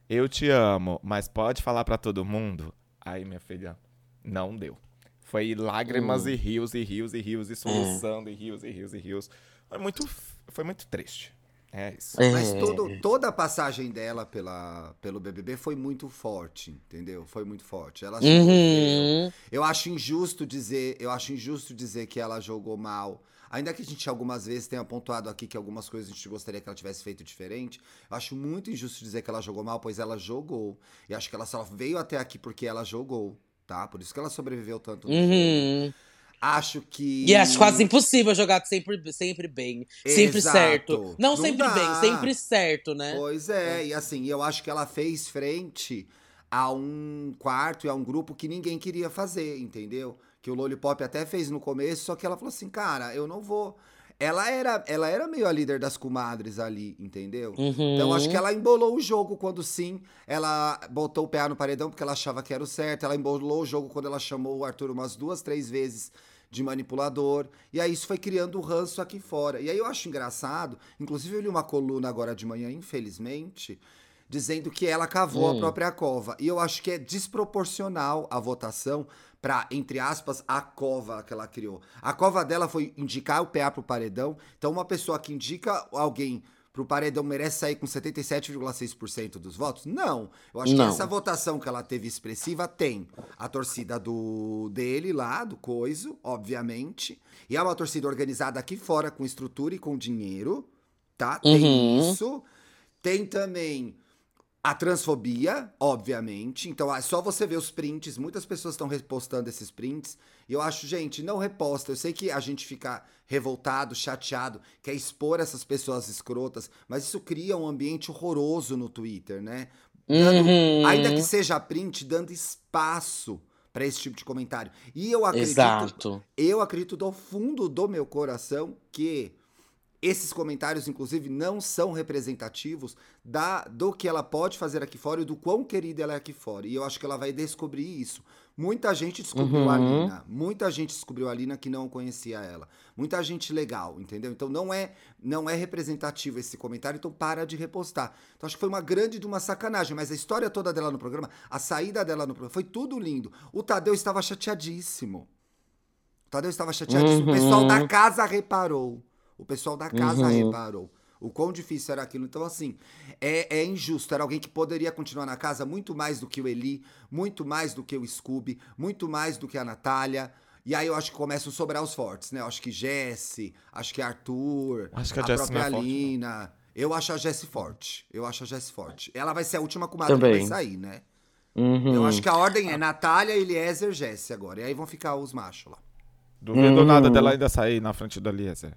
eu 0.09 0.27
te 0.29 0.49
amo, 0.49 0.99
mas 1.03 1.27
pode 1.27 1.61
falar 1.61 1.83
pra 1.83 1.97
todo 1.97 2.23
mundo? 2.25 2.73
Aí, 2.99 3.25
minha 3.25 3.39
filha, 3.39 3.77
não 4.23 4.55
deu. 4.55 4.77
Foi 5.21 5.55
lágrimas 5.55 6.25
Hum. 6.25 6.29
e 6.29 6.35
rios 6.35 6.73
e 6.73 6.83
rios 6.83 7.13
e 7.13 7.21
rios 7.21 7.49
e 7.49 7.55
soluçando 7.55 8.29
e 8.29 8.35
rios 8.35 8.63
e 8.63 8.69
rios 8.69 8.93
e 8.93 8.97
rios. 8.99 9.29
Foi 9.67 9.77
muito, 9.77 10.07
foi 10.49 10.63
muito 10.63 10.85
triste. 10.87 11.33
É 11.71 11.95
isso. 11.97 12.21
É. 12.21 12.31
Mas 12.33 12.51
todo, 12.55 12.99
toda 12.99 13.29
a 13.29 13.31
passagem 13.31 13.89
dela 13.91 14.25
pela, 14.25 14.93
pelo 14.99 15.21
BBB 15.21 15.55
foi 15.55 15.73
muito 15.73 16.09
forte, 16.09 16.71
entendeu? 16.71 17.25
Foi 17.25 17.45
muito 17.45 17.63
forte. 17.63 18.03
Ela. 18.03 18.19
Uhum. 18.21 19.31
Eu 19.49 19.63
acho 19.63 19.89
injusto 19.89 20.45
dizer, 20.45 20.97
eu 20.99 21.09
acho 21.09 21.31
injusto 21.31 21.73
dizer 21.73 22.07
que 22.07 22.19
ela 22.19 22.41
jogou 22.41 22.75
mal. 22.75 23.23
Ainda 23.51 23.73
que 23.73 23.81
a 23.81 23.85
gente 23.85 24.07
algumas 24.07 24.45
vezes 24.45 24.65
tenha 24.65 24.83
pontuado 24.85 25.29
aqui 25.29 25.45
que 25.45 25.57
algumas 25.57 25.89
coisas 25.89 26.09
a 26.09 26.13
gente 26.15 26.29
gostaria 26.29 26.61
que 26.61 26.69
ela 26.69 26.75
tivesse 26.75 27.03
feito 27.03 27.21
diferente, 27.21 27.81
eu 28.09 28.15
acho 28.15 28.33
muito 28.33 28.71
injusto 28.71 29.03
dizer 29.03 29.21
que 29.21 29.29
ela 29.29 29.41
jogou 29.41 29.61
mal, 29.61 29.79
pois 29.79 29.99
ela 29.99 30.17
jogou. 30.17 30.79
E 31.09 31.13
acho 31.13 31.29
que 31.29 31.35
ela 31.35 31.45
só 31.45 31.61
veio 31.61 31.97
até 31.97 32.17
aqui 32.17 32.39
porque 32.39 32.65
ela 32.65 32.85
jogou, 32.85 33.37
tá? 33.67 33.85
Por 33.87 34.01
isso 34.01 34.13
que 34.13 34.19
ela 34.19 34.29
sobreviveu 34.29 34.79
tanto. 34.79 35.07
no 35.07 35.13
jogo. 35.13 35.25
Uhum. 35.27 35.93
Acho 36.39 36.81
que 36.81 37.25
E 37.27 37.35
acho 37.35 37.55
quase 37.57 37.83
impossível 37.83 38.33
jogar 38.33 38.65
sempre, 38.65 38.99
sempre 39.13 39.47
bem. 39.47 39.85
Sempre 40.07 40.39
Exato. 40.39 40.57
certo. 40.57 41.15
Não, 41.19 41.35
Não 41.35 41.37
sempre 41.37 41.57
dá. 41.67 41.69
bem, 41.69 42.09
sempre 42.09 42.33
certo, 42.33 42.95
né? 42.95 43.13
Pois 43.15 43.47
é, 43.47 43.85
e 43.85 43.93
assim, 43.93 44.25
eu 44.25 44.41
acho 44.41 44.63
que 44.63 44.69
ela 44.69 44.87
fez 44.87 45.27
frente 45.27 46.07
a 46.49 46.71
um 46.71 47.35
quarto 47.37 47.85
e 47.85 47.89
a 47.89 47.93
um 47.93 48.03
grupo 48.03 48.33
que 48.33 48.47
ninguém 48.47 48.79
queria 48.79 49.09
fazer, 49.09 49.57
entendeu? 49.59 50.17
Que 50.41 50.49
o 50.49 50.55
Lollipop 50.55 51.03
até 51.03 51.25
fez 51.25 51.49
no 51.51 51.59
começo, 51.59 52.05
só 52.05 52.15
que 52.15 52.25
ela 52.25 52.35
falou 52.35 52.49
assim, 52.49 52.69
cara, 52.69 53.13
eu 53.15 53.27
não 53.27 53.41
vou. 53.41 53.77
Ela 54.19 54.51
era, 54.51 54.83
ela 54.87 55.07
era 55.09 55.27
meio 55.27 55.47
a 55.47 55.51
líder 55.51 55.79
das 55.79 55.97
comadres 55.97 56.59
ali, 56.59 56.95
entendeu? 56.99 57.55
Uhum. 57.57 57.95
Então 57.95 58.13
acho 58.13 58.29
que 58.29 58.37
ela 58.37 58.53
embolou 58.53 58.95
o 58.95 59.01
jogo 59.01 59.35
quando 59.35 59.63
sim, 59.63 59.99
ela 60.27 60.79
botou 60.91 61.25
o 61.25 61.27
pé 61.27 61.47
no 61.47 61.55
paredão 61.55 61.89
porque 61.89 62.03
ela 62.03 62.11
achava 62.11 62.43
que 62.43 62.53
era 62.53 62.63
o 62.63 62.67
certo. 62.67 63.03
Ela 63.03 63.15
embolou 63.15 63.61
o 63.61 63.65
jogo 63.65 63.89
quando 63.89 64.05
ela 64.07 64.19
chamou 64.19 64.57
o 64.59 64.65
Arthur 64.65 64.91
umas 64.91 65.15
duas, 65.15 65.41
três 65.41 65.69
vezes 65.71 66.11
de 66.51 66.61
manipulador. 66.61 67.47
E 67.73 67.81
aí 67.81 67.91
isso 67.93 68.05
foi 68.05 68.17
criando 68.17 68.59
o 68.59 68.61
ranço 68.61 69.01
aqui 69.01 69.19
fora. 69.19 69.59
E 69.59 69.69
aí 69.71 69.77
eu 69.77 69.85
acho 69.87 70.07
engraçado, 70.07 70.77
inclusive 70.99 71.35
eu 71.35 71.41
li 71.41 71.47
uma 71.47 71.63
coluna 71.63 72.07
agora 72.07 72.35
de 72.35 72.45
manhã, 72.45 72.69
infelizmente, 72.69 73.79
dizendo 74.29 74.69
que 74.69 74.85
ela 74.85 75.07
cavou 75.07 75.47
a 75.49 75.53
Hum. 75.53 75.59
própria 75.59 75.91
cova. 75.91 76.37
E 76.39 76.47
eu 76.47 76.59
acho 76.59 76.83
que 76.83 76.91
é 76.91 76.97
desproporcional 76.99 78.27
a 78.29 78.39
votação 78.39 79.07
para, 79.41 79.67
entre 79.71 79.97
aspas, 79.99 80.43
a 80.47 80.61
cova 80.61 81.23
que 81.23 81.33
ela 81.33 81.47
criou. 81.47 81.81
A 82.01 82.13
cova 82.13 82.45
dela 82.45 82.67
foi 82.69 82.93
indicar 82.95 83.41
o 83.41 83.47
PA 83.47 83.71
pro 83.71 83.81
paredão. 83.81 84.37
Então, 84.57 84.71
uma 84.71 84.85
pessoa 84.85 85.17
que 85.17 85.33
indica 85.33 85.87
alguém 85.91 86.43
pro 86.71 86.85
paredão 86.85 87.23
merece 87.23 87.57
sair 87.59 87.75
com 87.75 87.85
77,6% 87.85 89.39
dos 89.39 89.55
votos? 89.57 89.85
Não. 89.85 90.29
Eu 90.53 90.61
acho 90.61 90.73
Não. 90.75 90.85
que 90.87 90.91
essa 90.93 91.05
votação 91.05 91.59
que 91.59 91.67
ela 91.67 91.83
teve 91.83 92.07
expressiva 92.07 92.67
tem 92.67 93.07
a 93.37 93.47
torcida 93.49 93.99
do 93.99 94.69
dele 94.71 95.11
lá, 95.11 95.43
do 95.43 95.57
Coiso, 95.57 96.17
obviamente. 96.23 97.19
E 97.49 97.57
é 97.57 97.61
uma 97.61 97.75
torcida 97.75 98.07
organizada 98.07 98.59
aqui 98.59 98.77
fora, 98.77 99.11
com 99.11 99.25
estrutura 99.25 99.75
e 99.75 99.79
com 99.79 99.97
dinheiro, 99.97 100.67
tá? 101.17 101.39
Tem 101.39 101.63
Uhum. 101.63 102.11
isso. 102.11 102.43
Tem 103.01 103.25
também 103.25 103.95
a 104.63 104.75
transfobia, 104.75 105.73
obviamente. 105.79 106.69
Então, 106.69 106.93
é 106.95 107.01
só 107.01 107.21
você 107.21 107.47
ver 107.47 107.57
os 107.57 107.71
prints. 107.71 108.17
Muitas 108.17 108.45
pessoas 108.45 108.75
estão 108.75 108.87
repostando 108.87 109.49
esses 109.49 109.71
prints. 109.71 110.17
E 110.47 110.53
eu 110.53 110.61
acho, 110.61 110.85
gente, 110.85 111.23
não 111.23 111.37
reposta. 111.37 111.91
Eu 111.91 111.95
sei 111.95 112.13
que 112.13 112.29
a 112.29 112.39
gente 112.39 112.65
fica 112.65 113.03
revoltado, 113.25 113.95
chateado, 113.95 114.61
quer 114.83 114.93
expor 114.93 115.39
essas 115.39 115.63
pessoas 115.63 116.07
escrotas, 116.09 116.69
mas 116.87 117.03
isso 117.05 117.19
cria 117.21 117.55
um 117.57 117.65
ambiente 117.65 118.11
horroroso 118.11 118.75
no 118.77 118.89
Twitter, 118.89 119.41
né? 119.41 119.69
Dando- 120.07 120.47
Uhum. 120.49 120.85
Ainda 120.85 121.13
que 121.13 121.23
seja 121.23 121.57
print, 121.59 122.03
dando 122.03 122.31
espaço 122.33 123.41
para 123.71 123.85
esse 123.85 123.99
tipo 123.99 124.17
de 124.17 124.25
comentário. 124.25 124.71
E 124.93 125.09
eu 125.11 125.25
acredito, 125.25 125.51
Exato. 125.51 126.23
eu 126.35 126.59
acredito 126.59 126.97
do 126.97 127.11
fundo 127.11 127.69
do 127.69 127.87
meu 127.87 128.05
coração 128.05 128.75
que 128.91 129.31
esses 130.01 130.33
comentários, 130.33 130.87
inclusive, 130.87 131.29
não 131.29 131.61
são 131.61 131.91
representativos 131.91 132.95
da, 133.23 133.63
do 133.65 133.93
que 133.93 134.07
ela 134.07 134.23
pode 134.23 134.57
fazer 134.57 134.81
aqui 134.81 134.97
fora 134.97 135.21
e 135.21 135.25
do 135.25 135.35
quão 135.35 135.63
querida 135.63 136.01
ela 136.01 136.13
é 136.13 136.15
aqui 136.15 136.33
fora. 136.33 136.65
E 136.65 136.73
eu 136.73 136.83
acho 136.83 136.99
que 136.99 137.05
ela 137.05 137.17
vai 137.17 137.31
descobrir 137.31 137.85
isso. 138.01 138.23
Muita 138.57 138.93
gente 138.93 139.21
descobriu 139.21 139.69
a 139.69 139.77
Uhum. 139.77 140.01
Lina. 140.03 140.25
Muita 140.27 140.69
gente 140.69 140.89
descobriu 140.89 141.29
a 141.29 141.33
Lina 141.33 141.55
que 141.55 141.69
não 141.69 141.87
conhecia 141.87 142.39
ela. 142.39 142.67
Muita 142.97 143.23
gente 143.23 143.53
legal, 143.53 143.99
entendeu? 144.01 144.31
Então 144.31 144.49
não 144.49 144.73
é 144.73 144.93
não 145.23 145.49
é 145.49 145.55
representativo 145.55 146.37
esse 146.39 146.57
comentário, 146.57 146.97
então 146.97 147.11
para 147.11 147.45
de 147.45 147.55
repostar. 147.55 148.13
Então 148.35 148.45
acho 148.47 148.55
que 148.55 148.59
foi 148.59 148.69
uma 148.69 148.81
grande 148.81 149.19
de 149.19 149.25
uma 149.25 149.39
sacanagem, 149.39 149.95
mas 149.95 150.11
a 150.11 150.15
história 150.15 150.49
toda 150.49 150.73
dela 150.73 150.91
no 150.91 150.97
programa, 150.99 151.29
a 151.49 151.59
saída 151.59 152.03
dela 152.03 152.25
no 152.27 152.33
programa, 152.33 152.53
foi 152.53 152.63
tudo 152.63 152.99
lindo. 152.99 153.31
O 153.53 153.63
Tadeu 153.63 153.93
estava 153.93 154.21
chateadíssimo. 154.21 155.27
O 156.27 156.29
Tadeu 156.29 156.49
estava 156.49 156.73
chateadíssimo. 156.73 157.29
O 157.31 157.33
pessoal 157.33 157.61
Uhum. 157.61 157.67
da 157.67 157.87
casa 157.87 158.25
reparou. 158.25 159.01
O 159.41 159.45
pessoal 159.45 159.75
da 159.75 159.89
casa 159.89 160.21
Uhum. 160.27 160.45
reparou. 160.45 160.93
O 161.19 161.29
quão 161.29 161.51
difícil 161.51 161.91
era 161.93 162.01
aquilo. 162.03 162.25
Então, 162.25 162.43
assim, 162.43 162.77
é, 163.19 163.57
é 163.59 163.65
injusto. 163.65 164.13
Era 164.13 164.23
alguém 164.23 164.39
que 164.39 164.47
poderia 164.47 164.91
continuar 164.91 165.25
na 165.25 165.35
casa 165.35 165.65
muito 165.65 165.93
mais 165.95 166.19
do 166.19 166.27
que 166.27 166.39
o 166.41 166.47
Eli, 166.47 166.83
muito 167.11 167.43
mais 167.45 167.73
do 167.73 167.83
que 167.83 167.97
o 167.97 168.07
Scooby, 168.07 168.59
muito 168.77 169.09
mais 169.09 169.37
do 169.37 169.47
que 169.47 169.57
a 169.57 169.65
Natália. 169.65 170.31
E 170.65 170.75
aí 170.75 170.85
eu 170.87 170.93
acho 170.95 171.09
que 171.11 171.17
começam 171.17 171.51
a 171.51 171.55
sobrar 171.55 171.81
os 171.83 171.93
fortes, 171.93 172.31
né? 172.31 172.39
Eu 172.41 172.45
acho 172.45 172.61
que 172.61 172.71
Jesse, 172.71 173.53
acho 173.71 173.93
que 173.95 174.01
Arthur, 174.01 174.89
Acho 174.93 175.13
que 175.13 175.19
a 175.19 175.23
a, 175.23 175.27
Jessie 175.27 175.45
própria 175.47 175.59
é 175.59 175.61
forte, 175.71 175.73
não. 175.73 175.81
Lina. 175.83 176.53
Eu 176.75 176.93
acho 176.93 177.11
a 177.13 177.17
Jessie 177.17 177.47
forte. 177.47 178.05
Eu 178.13 178.25
acho 178.25 178.43
a 178.43 178.47
Jessie 178.47 178.71
forte. 178.71 179.11
Ela 179.13 179.33
vai 179.33 179.43
ser 179.43 179.57
a 179.57 179.61
última 179.61 179.87
comadre 179.87 180.15
que 180.15 180.21
Também. 180.21 180.39
vai 180.39 180.47
sair, 180.47 180.77
né? 180.77 181.01
Uhum. 181.55 181.93
Eu 181.95 182.05
acho 182.05 182.21
que 182.21 182.29
a 182.29 182.35
ordem 182.37 182.71
é 182.71 182.77
Natália, 182.77 183.35
Eliezer, 183.35 183.91
Jesse 183.91 184.33
agora. 184.33 184.61
E 184.61 184.63
aí 184.63 184.73
vão 184.73 184.85
ficar 184.87 185.15
os 185.15 185.33
machos 185.33 185.71
lá. 185.71 185.77
Duvido 186.41 186.67
Uhum. 186.79 186.85
nada 186.85 187.09
dela 187.09 187.31
ainda 187.31 187.49
sair 187.49 187.81
na 187.81 187.91
frente 187.93 188.19
da 188.21 188.29
Eliezer. 188.29 188.75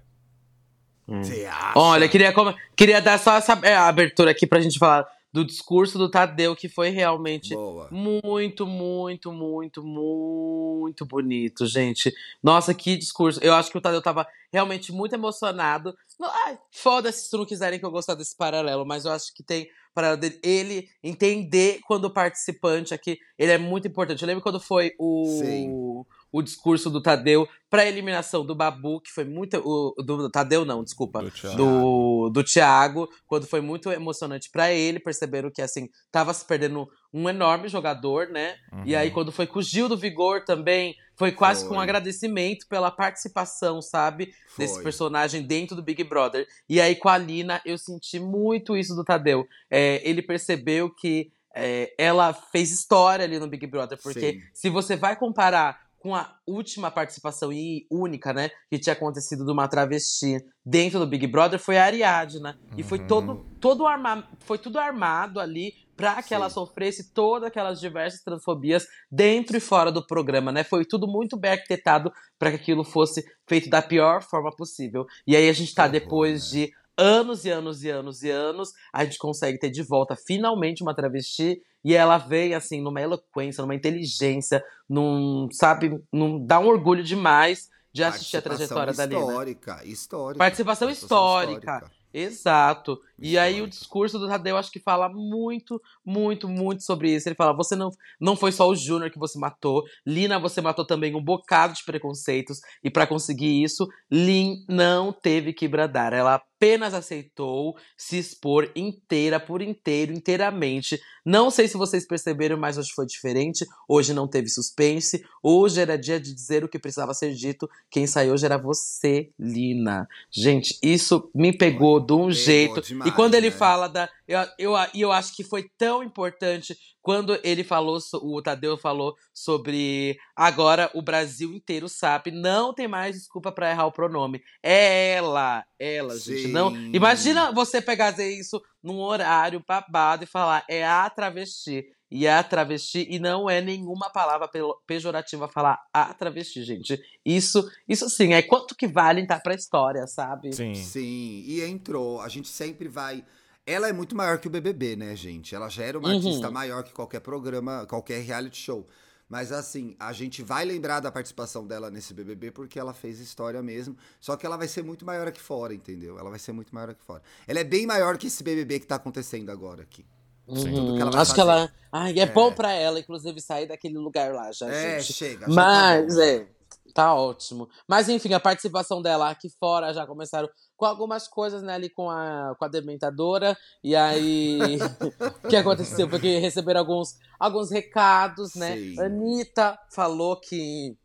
Acha? 1.07 1.73
Olha, 1.75 2.09
queria, 2.09 2.33
queria 2.75 3.01
dar 3.01 3.19
só 3.19 3.37
essa 3.37 3.59
é, 3.63 3.75
abertura 3.75 4.31
aqui 4.31 4.47
pra 4.47 4.59
gente 4.59 4.79
falar 4.79 5.07
do 5.35 5.43
discurso 5.43 5.97
do 5.97 6.09
Tadeu, 6.09 6.55
que 6.55 6.69
foi 6.69 6.89
realmente 6.89 7.53
Boa. 7.53 7.89
muito, 7.91 8.65
muito, 8.65 9.33
muito, 9.33 9.83
muito 9.83 11.05
bonito, 11.05 11.65
gente. 11.67 12.13
Nossa, 12.41 12.73
que 12.73 12.95
discurso. 12.95 13.41
Eu 13.43 13.53
acho 13.53 13.69
que 13.69 13.77
o 13.77 13.81
Tadeu 13.81 14.01
tava 14.01 14.25
realmente 14.49 14.93
muito 14.93 15.13
emocionado. 15.13 15.93
Ai, 16.21 16.57
foda-se 16.71 17.27
se 17.27 17.37
não 17.37 17.45
quiserem 17.45 17.77
que 17.77 17.85
eu 17.85 17.91
gostar 17.91 18.15
desse 18.15 18.33
paralelo, 18.33 18.85
mas 18.85 19.03
eu 19.03 19.11
acho 19.11 19.35
que 19.35 19.43
tem 19.43 19.67
paralelo 19.95 20.21
dele. 20.21 20.39
Ele 20.41 20.89
entender 21.03 21.79
quando 21.87 22.05
o 22.05 22.13
participante 22.13 22.93
aqui, 22.93 23.17
ele 23.37 23.51
é 23.51 23.57
muito 23.57 23.87
importante. 23.87 24.21
Eu 24.21 24.27
lembro 24.27 24.41
quando 24.41 24.59
foi 24.59 24.93
Sim. 25.39 26.05
O, 26.37 26.41
discurso 26.41 26.89
do 26.89 27.01
Tadeu 27.01 27.47
pra 27.69 27.85
eliminação 27.85 28.45
do 28.45 28.55
Babu, 28.55 29.01
que 29.01 29.11
foi 29.11 29.23
muito. 29.25 29.57
O, 29.65 29.93
do 30.01 30.29
Tadeu, 30.29 30.63
não, 30.65 30.83
desculpa 30.83 31.21
Do 31.21 31.31
Thiago. 31.31 31.57
do, 31.57 32.29
do 32.29 32.43
Thiago, 32.43 33.09
quando 33.27 33.45
foi 33.45 33.61
muito 33.61 33.91
emocionante 33.91 34.49
pra 34.49 34.71
ele, 34.71 34.99
perceberam 34.99 35.49
que 35.51 35.61
assim, 35.61 35.89
tava 36.11 36.33
se 36.33 36.45
perdendo 36.45 36.87
um 37.13 37.29
enorme 37.29 37.67
jogador, 37.67 38.27
né? 38.29 38.55
E 38.85 38.93
Uhum. 38.93 38.99
aí 38.99 39.11
quando 39.11 39.31
foi 39.31 39.47
com 39.47 39.59
o 39.59 39.63
Gil 39.63 39.87
do 39.89 39.97
Vigor 39.97 40.43
também, 40.45 40.95
foi 41.17 41.31
quase 41.31 41.65
com 41.67 41.75
um 41.75 41.79
agradecimento 41.79 42.67
pela 42.67 42.91
participação, 42.91 43.81
sabe? 43.81 44.33
Desse 44.57 44.75
Foi. 44.75 44.83
personagem 44.83 45.41
dentro 45.41 45.75
do 45.75 45.81
Big 45.83 46.03
Brother. 46.03 46.45
E 46.67 46.81
aí 46.81 46.95
com 46.95 47.07
a 47.09 47.17
Lina, 47.17 47.61
eu 47.65 47.77
senti 47.77 48.19
muito 48.19 48.75
isso 48.75 48.93
do 48.95 49.03
Tadeu. 49.03 49.47
É, 49.71 50.01
ele 50.07 50.21
percebeu 50.21 50.89
que 50.89 51.31
é, 51.57 51.93
ela 51.97 52.33
fez 52.33 52.69
história 52.69 53.23
ali 53.23 53.39
no 53.39 53.47
Big 53.47 53.65
Brother, 53.65 53.97
porque 54.03 54.33
Sim. 54.33 54.41
se 54.53 54.69
você 54.69 54.97
vai 54.97 55.15
comparar 55.15 55.84
com 56.05 56.13
a 56.13 56.35
última 56.45 56.91
participação 56.91 57.51
e 57.51 57.87
única, 57.89 58.31
né, 58.31 58.51
que 58.69 58.77
tinha 58.77 58.93
acontecido 58.93 59.43
de 59.43 59.51
uma 59.51 59.67
travesti 59.67 60.37
dentro 60.63 60.99
do 60.99 61.07
Big 61.07 61.25
Brother, 61.25 61.57
foi 61.57 61.79
a 61.79 61.85
Ariadna. 61.85 62.59
E 62.77 62.83
foi 62.83 62.99
Uhum. 62.99 63.07
todo, 63.07 63.45
todo 63.59 63.87
arma, 63.87 64.23
foi 64.41 64.59
tudo 64.59 64.77
armado 64.77 65.39
ali 65.39 65.73
pra 65.97 66.21
que 66.21 66.31
ela 66.31 66.47
Sim. 66.47 66.53
sofresse 66.53 67.11
todas 67.11 67.47
aquelas 67.47 67.79
diversas 67.79 68.21
transfobias 68.21 68.85
dentro 69.11 69.57
e 69.57 69.59
fora 69.59 69.91
do 69.91 70.05
programa, 70.05 70.51
né? 70.51 70.63
Foi 70.63 70.85
tudo 70.85 71.07
muito 71.07 71.35
bem 71.35 71.53
arquitetado 71.53 72.13
para 72.37 72.51
que 72.51 72.57
aquilo 72.57 72.83
fosse 72.83 73.25
feito 73.49 73.67
da 73.67 73.81
pior 73.81 74.21
forma 74.21 74.55
possível. 74.55 75.07
E 75.25 75.35
aí 75.35 75.49
a 75.49 75.53
gente 75.53 75.73
tá 75.73 75.87
depois 75.87 76.43
né? 76.43 76.49
de 76.67 76.73
anos 76.97 77.45
e 77.45 77.49
anos 77.49 77.83
e 77.83 77.89
anos 77.89 78.23
e 78.23 78.29
anos, 78.29 78.73
a 78.93 79.03
gente 79.03 79.17
consegue 79.17 79.59
ter 79.59 79.69
de 79.69 79.83
volta 79.83 80.15
finalmente 80.15 80.81
uma 80.81 80.95
travesti 80.95 81.61
e 81.83 81.93
ela 81.93 82.17
vem 82.17 82.53
assim 82.53 82.81
numa 82.81 83.01
eloquência, 83.01 83.61
numa 83.61 83.75
inteligência, 83.75 84.63
num, 84.89 85.47
sabe, 85.51 86.01
num 86.11 86.43
dá 86.43 86.59
um 86.59 86.67
orgulho 86.67 87.03
demais 87.03 87.69
de 87.91 88.03
assistir 88.03 88.37
a 88.37 88.41
trajetória 88.41 88.93
da 88.93 89.05
Lina. 89.05 89.19
histórica, 89.21 89.81
histórica. 89.85 90.39
Participação 90.39 90.89
histórica. 90.89 91.89
Exato. 92.13 92.99
E 93.19 93.37
aí 93.37 93.61
o 93.61 93.67
discurso 93.67 94.19
do 94.19 94.27
Tadeu 94.27 94.57
acho 94.57 94.71
que 94.71 94.79
fala 94.79 95.09
muito, 95.09 95.81
muito, 96.05 96.47
muito 96.47 96.83
sobre 96.83 97.13
isso. 97.13 97.27
Ele 97.27 97.35
fala: 97.35 97.53
você 97.53 97.75
não, 97.75 97.89
não 98.19 98.35
foi 98.35 98.51
só 98.51 98.67
o 98.67 98.75
Júnior 98.75 99.09
que 99.11 99.19
você 99.19 99.39
matou, 99.39 99.83
Lina, 100.05 100.39
você 100.39 100.61
matou 100.61 100.85
também 100.85 101.15
um 101.15 101.23
bocado 101.23 101.73
de 101.73 101.83
preconceitos. 101.83 102.59
E 102.83 102.89
pra 102.89 103.07
conseguir 103.07 103.63
isso, 103.63 103.87
Lin 104.11 104.65
não 104.67 105.13
teve 105.13 105.53
que 105.53 105.67
bradar. 105.67 106.13
Ela 106.13 106.35
apenas 106.35 106.93
aceitou 106.93 107.75
se 107.97 108.17
expor 108.17 108.71
inteira, 108.75 109.39
por 109.39 109.61
inteiro, 109.61 110.13
inteiramente. 110.13 110.99
Não 111.23 111.49
sei 111.49 111.67
se 111.67 111.77
vocês 111.77 112.07
perceberam, 112.07 112.57
mas 112.57 112.77
hoje 112.77 112.91
foi 112.95 113.05
diferente. 113.05 113.65
Hoje 113.87 114.13
não 114.13 114.27
teve 114.27 114.47
suspense. 114.47 115.23
Hoje 115.43 115.81
era 115.81 115.97
dia 115.97 116.19
de 116.19 116.33
dizer 116.33 116.63
o 116.63 116.69
que 116.69 116.79
precisava 116.79 117.13
ser 117.13 117.33
dito. 117.33 117.69
Quem 117.89 118.07
saiu 118.07 118.33
hoje 118.33 118.45
era 118.45 118.57
você, 118.57 119.29
Lina. 119.39 120.07
Gente, 120.31 120.77
isso 120.81 121.29
me 121.33 121.55
pegou 121.55 121.99
de 121.99 122.13
um 122.13 122.17
Pegou 122.17 122.31
jeito. 122.31 122.81
demais, 122.81 123.04
e 123.05 123.11
quando 123.11 123.35
ele 123.35 123.49
né? 123.49 123.55
fala 123.55 123.87
da. 123.87 124.09
Eu, 124.27 124.39
eu, 124.57 124.73
e 124.93 125.01
eu 125.01 125.11
acho 125.11 125.35
que 125.35 125.43
foi 125.43 125.69
tão 125.77 126.03
importante 126.03 126.75
quando 127.01 127.39
ele 127.43 127.63
falou, 127.63 127.99
o 128.15 128.41
Tadeu 128.41 128.77
falou 128.77 129.15
sobre 129.31 130.17
agora 130.35 130.89
o 130.95 131.03
Brasil 131.03 131.53
inteiro 131.53 131.87
sabe, 131.87 132.31
não 132.31 132.73
tem 132.73 132.87
mais 132.87 133.15
desculpa 133.15 133.51
pra 133.51 133.69
errar 133.69 133.85
o 133.85 133.91
pronome. 133.91 134.41
É 134.63 135.11
ela, 135.11 135.63
ela, 135.77 136.17
gente. 136.17 136.47
Não, 136.47 136.71
Sim. 136.71 136.91
imagina 136.93 137.51
você 137.51 137.79
pegar 137.79 138.19
isso 138.19 138.59
num 138.81 138.99
horário 138.99 139.63
babado 139.67 140.23
e 140.23 140.27
falar 140.27 140.65
é 140.67 140.83
a 140.83 141.07
travesti. 141.07 141.85
E 142.17 142.25
é 142.27 142.33
a 142.33 142.41
travesti, 142.43 143.05
e 143.09 143.19
não 143.19 143.49
é 143.49 143.59
nenhuma 143.59 144.09
palavra 144.09 144.47
pe- 144.47 144.59
pejorativa 144.87 145.49
falar 145.49 145.77
a 145.93 146.13
travesti, 146.13 146.63
gente. 146.63 146.97
Isso, 147.25 147.69
isso 147.89 148.09
sim, 148.09 148.33
é 148.33 148.41
quanto 148.41 148.73
que 148.73 148.87
vale 148.87 149.19
entrar 149.19 149.41
pra 149.41 149.53
história, 149.53 150.07
sabe? 150.07 150.53
Sim. 150.55 150.73
Sim, 150.73 151.43
e 151.45 151.61
entrou. 151.61 152.21
A 152.21 152.29
gente 152.29 152.47
sempre 152.47 152.87
vai. 152.87 153.25
Ela 153.65 153.89
é 153.89 153.91
muito 153.93 154.15
maior 154.15 154.39
que 154.39 154.47
o 154.47 154.49
BBB, 154.49 154.95
né, 154.95 155.13
gente? 155.13 155.53
Ela 155.53 155.67
já 155.67 155.83
era 155.83 155.99
uma 155.99 156.07
Uhum. 156.07 156.15
artista 156.15 156.49
maior 156.49 156.83
que 156.85 156.93
qualquer 156.93 157.19
programa, 157.19 157.85
qualquer 157.85 158.21
reality 158.21 158.61
show. 158.61 158.87
Mas 159.27 159.51
assim, 159.51 159.95
a 159.99 160.13
gente 160.13 160.41
vai 160.41 160.63
lembrar 160.63 161.01
da 161.01 161.11
participação 161.11 161.67
dela 161.67 161.91
nesse 161.91 162.13
BBB 162.13 162.51
porque 162.51 162.79
ela 162.79 162.93
fez 162.93 163.19
história 163.19 163.61
mesmo. 163.61 163.97
Só 164.21 164.37
que 164.37 164.45
ela 164.45 164.55
vai 164.55 164.69
ser 164.69 164.83
muito 164.85 165.03
maior 165.05 165.27
aqui 165.27 165.41
fora, 165.41 165.73
entendeu? 165.73 166.17
Ela 166.17 166.29
vai 166.29 166.39
ser 166.39 166.53
muito 166.53 166.73
maior 166.73 166.91
aqui 166.91 167.03
fora. 167.03 167.21
Ela 167.45 167.59
é 167.59 167.63
bem 167.65 167.85
maior 167.85 168.17
que 168.17 168.27
esse 168.27 168.41
BBB 168.41 168.79
que 168.79 168.85
tá 168.87 168.95
acontecendo 168.95 169.49
agora 169.49 169.81
aqui. 169.81 170.05
Que 170.47 171.03
vai 171.03 171.21
Acho 171.21 171.33
que 171.33 171.41
ela. 171.41 171.71
Ai, 171.91 172.19
é, 172.19 172.25
bom 172.25 172.51
pra 172.51 172.71
ela, 172.73 172.99
inclusive, 172.99 173.39
sair 173.41 173.67
daquele 173.67 173.97
lugar 173.97 174.33
lá 174.33 174.51
já, 174.51 174.69
É, 174.69 174.99
gente. 174.99 175.13
chega. 175.13 175.47
já 175.47 175.53
Mas, 175.53 176.15
tá 176.15 176.25
é, 176.25 176.47
tá 176.93 177.13
ótimo. 177.15 177.69
Mas, 177.87 178.09
enfim, 178.09 178.33
a 178.33 178.39
participação 178.39 179.01
dela 179.01 179.29
aqui 179.29 179.49
fora 179.59 179.93
já 179.93 180.05
começaram 180.05 180.49
com 180.75 180.85
algumas 180.85 181.25
coisas, 181.27 181.63
né, 181.63 181.73
ali 181.75 181.89
com 181.89 182.09
a, 182.09 182.53
com 182.59 182.65
a 182.65 182.67
dementadora. 182.67 183.57
E 183.83 183.95
aí, 183.95 184.59
o 185.43 185.47
que 185.47 185.55
aconteceu 185.55 186.09
foi 186.09 186.19
que 186.19 186.37
receberam 186.37 186.81
alguns, 186.81 187.15
alguns 187.39 187.71
recados, 187.71 188.55
né? 188.55 188.75
Sim. 188.75 188.99
Anitta 189.01 189.79
falou 189.89 190.35
que 190.39 190.97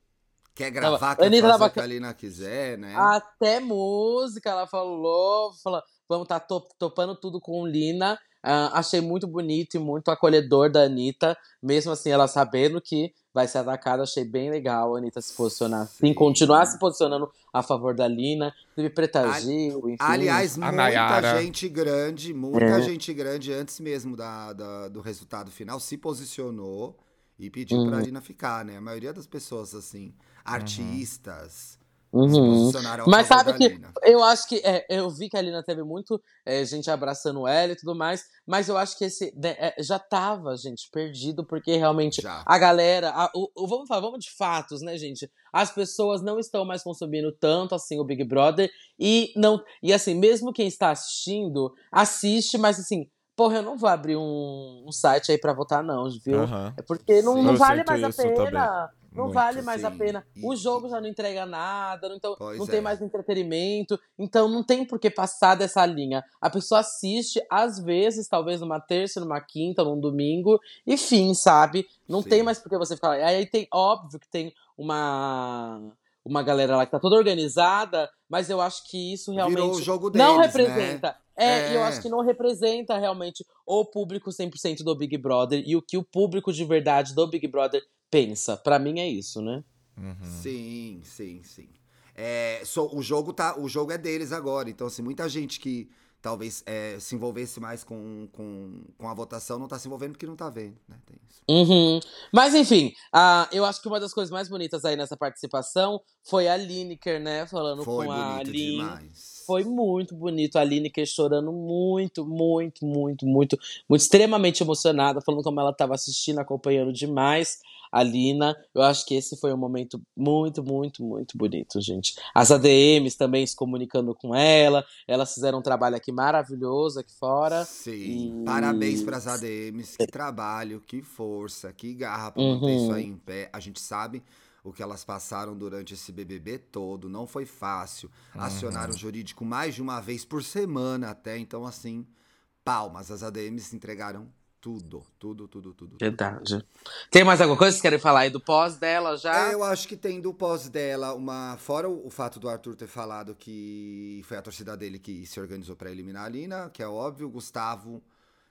Quer 0.53 0.71
gravar, 0.73 0.99
Tava- 0.99 1.17
quer 1.17 1.27
Anitta 1.27 1.43
fazer 1.47 1.53
tava- 1.59 1.67
o 1.67 1.71
que 1.73 1.81
a 1.81 1.87
Lina 1.87 2.13
quiser, 2.13 2.77
né? 2.77 2.95
até 2.97 3.61
música 3.61 4.51
ela 4.51 4.67
falou, 4.67 5.53
falou 5.63 5.81
vamos 6.11 6.25
estar 6.25 6.41
topando 6.77 7.15
tudo 7.15 7.41
com 7.41 7.65
Lina. 7.65 8.19
Ah, 8.43 8.79
achei 8.79 9.01
muito 9.03 9.27
bonito 9.29 9.77
e 9.77 9.79
muito 9.79 10.11
acolhedor 10.11 10.73
da 10.73 10.81
Anitta, 10.85 11.37
mesmo 11.63 11.93
assim, 11.93 12.09
ela 12.11 12.27
sabendo 12.27 12.81
que 12.81 13.13
vai 13.35 13.47
ser 13.47 13.59
atacada, 13.59 14.03
achei 14.03 14.25
bem 14.25 14.51
legal 14.51 14.95
a 14.95 14.99
Anitta 14.99 15.21
se 15.21 15.35
posicionar 15.35 15.83
assim, 15.83 16.07
Sim. 16.09 16.15
continuar 16.15 16.65
se 16.65 16.79
posicionando 16.79 17.31
a 17.53 17.63
favor 17.63 17.95
da 17.95 18.09
Lina, 18.09 18.53
teve 18.75 18.89
Preta 18.89 19.21
Ali- 19.31 19.43
Gil, 19.71 19.81
enfim. 19.91 19.97
Aliás, 20.01 20.55
A 20.57 20.61
muita 20.63 20.73
Nayara. 20.73 21.43
gente 21.43 21.69
grande, 21.69 22.33
muita 22.33 22.65
É. 22.65 22.83
gente 22.83 23.13
grande, 23.13 23.53
antes 23.53 23.79
mesmo 23.79 24.17
da, 24.17 24.55
da- 24.55 24.89
do 24.89 25.03
resultado 25.03 25.51
final, 25.51 25.79
se 25.79 25.99
posicionou 25.99 26.97
e 27.39 27.51
pediu 27.51 27.77
Uhum. 27.77 27.89
pra 27.91 28.01
Lina 28.01 28.23
ficar, 28.23 28.65
né? 28.65 28.79
A 28.79 28.81
maioria 28.81 29.13
das 29.13 29.27
pessoas, 29.27 29.75
assim, 29.75 30.15
artistas, 30.43 31.79
Uhum. 31.79 31.80
Mas 33.07 33.27
sabe 33.29 33.53
que 33.55 33.65
eu 34.05 34.23
acho 34.25 34.49
que 34.49 34.57
é, 34.65 34.85
eu 34.89 35.09
vi 35.11 35.29
que 35.29 35.37
a 35.37 35.41
Lina 35.43 35.63
teve 35.63 35.83
muito 35.85 36.21
é, 36.45 36.65
gente 36.65 36.91
abraçando 36.91 37.47
ela 37.47 37.73
e 37.73 37.77
tudo 37.77 37.95
mais, 37.95 38.25
mas 38.47 38.69
eu 38.69 38.77
acho 38.77 38.99
que 38.99 39.05
esse 39.05 39.33
né, 39.37 39.55
é, 39.59 39.75
já 39.83 39.99
tava, 39.99 40.57
gente, 40.57 40.89
perdido, 40.93 41.45
porque 41.47 41.77
realmente 41.77 42.21
Já. 42.21 42.43
a 42.45 42.59
galera. 42.59 43.11
a- 43.11 43.31
o, 43.35 43.49
o- 43.57 43.67
vamos 43.69 43.87
falar, 43.87 44.01
vamos 44.01 44.25
de 44.25 44.31
fatos, 44.37 44.83
né, 44.83 44.97
gente? 44.99 45.31
As 45.53 45.71
pessoas 45.73 46.21
não 46.23 46.39
estão 46.39 46.65
mais 46.65 46.83
consumindo 46.83 47.31
tanto 47.33 47.75
assim 47.75 47.99
o 48.01 48.05
Big 48.05 48.25
Brother 48.25 48.71
e 48.99 49.33
não. 49.37 49.63
E 49.83 49.93
assim, 49.93 50.15
mesmo 50.15 50.53
quem 50.53 50.67
está 50.67 50.91
assistindo, 50.91 51.73
assiste, 51.93 52.59
mas 52.59 52.79
assim. 52.79 53.09
Porra, 53.37 53.57
eu 53.57 53.63
não 53.63 53.79
vou 53.79 53.89
abrir 53.89 54.17
um, 54.17 54.85
um 54.87 54.93
site 54.93 55.33
aí 55.33 55.39
pra 55.39 55.55
votar, 55.55 55.83
não, 55.83 56.05
viu? 56.23 56.41
Aham. 56.43 56.75
É 56.77 56.83
porque 56.83 57.23
não, 57.23 57.43
não 57.43 57.57
vale 57.57 57.83
mais 57.85 58.03
a 58.05 58.11
pena. 58.13 58.91
Não 59.13 59.25
Muito, 59.25 59.35
vale 59.35 59.63
mais 59.63 59.85
a 59.85 59.91
sim. 59.91 59.99
pena. 59.99 60.25
E- 60.37 60.47
O 60.47 60.55
jogo 60.55 60.89
já 60.89 61.01
não 61.01 61.09
entrega 61.09 61.45
nada, 61.45 62.09
não, 62.09 62.17
então, 62.17 62.37
Pois 62.39 62.59
não 62.59 62.67
é. 62.67 62.69
tem 62.71 62.81
mais 62.81 63.03
entretenimento. 63.03 63.99
Então 64.19 64.49
não 64.49 64.63
tem 64.63 64.85
por 64.85 64.99
que 64.99 65.11
passar 65.11 65.55
dessa 65.57 65.85
linha. 65.85 66.25
A 66.41 66.49
pessoa 66.49 66.81
assiste, 66.81 67.41
às 67.51 67.79
vezes, 67.79 68.29
talvez 68.29 68.61
numa 68.61 68.79
terça, 68.81 69.19
numa 69.21 69.41
quinta, 69.41 69.83
num 69.83 69.99
domingo, 69.99 70.61
e 70.87 70.97
fim, 70.97 71.35
sabe? 71.35 71.87
Não 72.09 72.23
Sim. 72.23 72.29
tem 72.29 72.43
mais 72.43 72.59
por 72.59 72.69
que 72.69 72.79
você 72.79 72.97
falar. 72.97 73.15
Aí 73.17 73.47
tem, 73.47 73.67
óbvio 73.73 74.19
que 74.21 74.29
tem 74.29 74.53
uma. 74.77 75.81
Uma 76.23 76.43
galera 76.43 76.77
lá 76.77 76.85
que 76.85 76.93
tá 76.93 77.01
toda 77.01 77.17
organizada, 77.17 78.09
mas 78.29 78.51
eu 78.51 78.61
acho 78.61 78.85
que 78.91 79.15
isso 79.15 79.33
realmente 79.33 79.57
Virou 79.57 79.71
o 79.75 79.83
jogo 79.83 80.11
deles, 80.11 80.29
não 80.29 80.37
né? 80.39 80.45
Representa. 81.41 81.69
É, 81.69 81.73
e 81.73 81.75
eu 81.75 81.81
É. 81.85 81.89
acho 81.89 82.03
que 82.03 82.09
não 82.09 82.21
representa 82.25 82.99
realmente 82.99 83.45
o 83.67 83.85
público 83.85 84.31
100% 84.31 84.83
do 84.85 84.95
Big 84.97 85.17
Brother 85.19 85.63
e 85.67 85.77
o 85.77 85.83
que 85.83 85.97
o 85.97 86.05
público 86.05 86.53
de 86.53 86.65
verdade 86.65 87.15
do 87.15 87.27
Big 87.27 87.47
Brother 87.49 87.83
pensa. 88.11 88.57
Pra 88.57 88.79
mim 88.79 89.01
é 89.01 89.09
isso, 89.09 89.41
né? 89.41 89.63
Uhum. 89.97 90.17
Sim, 90.43 91.01
sim, 91.05 91.43
sim. 91.43 91.69
É, 92.15 92.63
so- 92.65 92.91
o, 92.95 93.03
jogo 93.03 93.33
tá, 93.33 93.59
o 93.59 93.69
jogo 93.69 93.93
é 93.93 93.99
deles 93.99 94.33
agora. 94.33 94.69
Então, 94.69 94.87
assim, 94.87 95.03
muita 95.03 95.29
gente 95.29 95.59
que 95.61 95.89
talvez 96.23 96.63
é, 96.67 96.99
se 97.01 97.15
envolvesse 97.15 97.59
mais 97.61 97.83
com, 97.83 98.29
com, 98.33 98.83
com 98.99 99.09
a 99.09 99.15
votação 99.15 99.59
não 99.59 99.67
tá 99.67 99.79
se 99.79 99.87
envolvendo 99.89 100.13
porque 100.13 100.27
não 100.27 100.37
tá 100.37 100.51
vendo, 100.51 100.77
né? 100.87 100.97
Tem 101.07 101.17
isso. 101.29 101.41
Uhum. 101.49 101.99
Mas 102.33 102.55
enfim, 102.55 102.93
ah, 103.13 103.49
eu 103.53 103.65
acho 103.65 103.81
que 103.81 103.89
uma 103.89 103.99
das 103.99 104.13
coisas 104.13 104.31
mais 104.31 104.47
bonitas 104.49 104.85
aí 104.85 104.97
nessa 104.97 105.17
participação 105.17 105.99
foi 106.23 106.47
a 106.47 106.57
Lineker, 106.59 107.21
né? 107.21 107.47
Falando 107.47 107.83
Foi 107.85 108.05
com 108.07 108.13
a 108.13 108.43
Lin. 108.43 108.77
demais. 108.77 109.40
Foi 109.51 109.65
muito 109.65 110.15
bonito. 110.15 110.57
A 110.59 110.63
Lineker 110.65 111.05
chorando 111.07 111.51
muito, 111.53 112.25
muito, 112.25 112.87
muito, 112.87 113.27
muito, 113.27 113.59
muito, 113.89 114.01
extremamente 114.01 114.63
emocionada, 114.63 115.21
falando 115.21 115.43
como 115.43 115.59
ela 115.61 115.71
estava 115.71 115.93
assistindo, 115.95 116.39
acompanhando 116.39 116.93
demais 116.93 117.59
a 117.91 118.05
Lina. 118.05 118.57
Eu 118.73 118.83
acho 118.83 119.05
que 119.05 119.17
esse 119.17 119.37
foi 119.41 119.53
um 119.53 119.57
momento 119.57 120.01
muito, 120.17 120.63
muito, 120.63 121.03
muito 121.03 121.37
bonito, 121.37 121.81
gente. 121.81 122.15
As 122.33 122.53
ADMs 122.53 123.17
também 123.19 123.45
se 123.45 123.57
comunicando 123.57 124.15
com 124.15 124.33
ela. 124.37 124.85
Elas 125.09 125.35
fizeram 125.35 125.59
um 125.59 125.63
trabalho 125.63 125.97
aqui 125.97 126.13
maravilhoso 126.13 127.01
aqui 127.01 127.13
fora. 127.19 127.65
Sim. 127.65 128.43
E- 128.43 128.45
Parabéns 128.45 129.03
pras 129.03 129.27
ADMs. 129.27 129.97
Que 129.99 130.07
trabalho, 130.07 130.81
que 130.87 131.03
força, 131.03 131.73
que 131.73 131.93
garra 131.95 132.33
manter 132.37 132.65
Uhum. 132.67 132.77
isso 132.85 132.93
aí 132.93 133.05
em 133.07 133.17
pé. 133.17 133.51
A 133.53 133.59
gente 133.59 133.81
sabe 133.81 134.23
o 134.63 134.73
que 134.73 134.83
elas 134.83 135.05
passaram 135.05 135.57
durante 135.57 135.95
esse 135.95 136.13
BBB 136.13 136.59
todo. 136.59 137.09
Não 137.09 137.27
foi 137.27 137.47
fácil. 137.47 138.11
Acionaram 138.35 138.95
o 138.95 138.99
jurídico 138.99 139.45
mais 139.45 139.75
de 139.75 139.83
uma 139.83 140.01
vez 140.01 140.25
por 140.25 140.43
semana 140.43 141.11
até. 141.11 141.39
Então, 141.39 141.67
assim, 141.67 142.07
palmas. 142.65 143.11
As 143.11 143.23
ADMs 143.23 143.75
entregaram 143.75 144.31
tudo. 144.61 145.03
Tudo, 145.19 145.49
tudo, 145.49 145.73
tudo. 145.73 145.89
tudo. 145.89 145.99
Verdade. 145.99 146.65
Tem 147.11 147.25
mais 147.25 147.41
alguma 147.41 147.57
coisa 147.57 147.71
que 147.71 147.81
vocês 147.81 147.83
querem 147.83 147.99
falar 147.99 148.21
aí 148.21 148.31
do 148.31 148.41
pós 148.41 148.77
dela 148.77 149.17
já? 149.17 149.51
Eu 149.51 149.65
acho 149.65 149.89
que 149.89 149.97
tem 149.97 150.21
do 150.21 150.35
pós 150.35 150.69
dela 150.69 151.15
uma. 151.15 151.57
Fora 151.59 151.89
o, 151.89 152.07
o 152.07 152.11
fato 152.11 152.39
do 152.39 152.49
Arthur 152.49 152.77
ter 152.77 152.87
falado 152.87 153.35
que 153.35 154.23
foi 154.27 154.37
a 154.37 154.43
torcida 154.43 154.77
dele 154.77 154.99
que 154.99 155.27
se 155.27 155.41
organizou 155.41 155.75
pra 155.75 155.91
eliminar 155.91 156.27
a 156.27 156.29
Lina, 156.29 156.71
que 156.71 156.83
é 156.83 156.89
óbvio. 156.89 157.27
O 157.27 157.31
Gustavo 157.31 158.03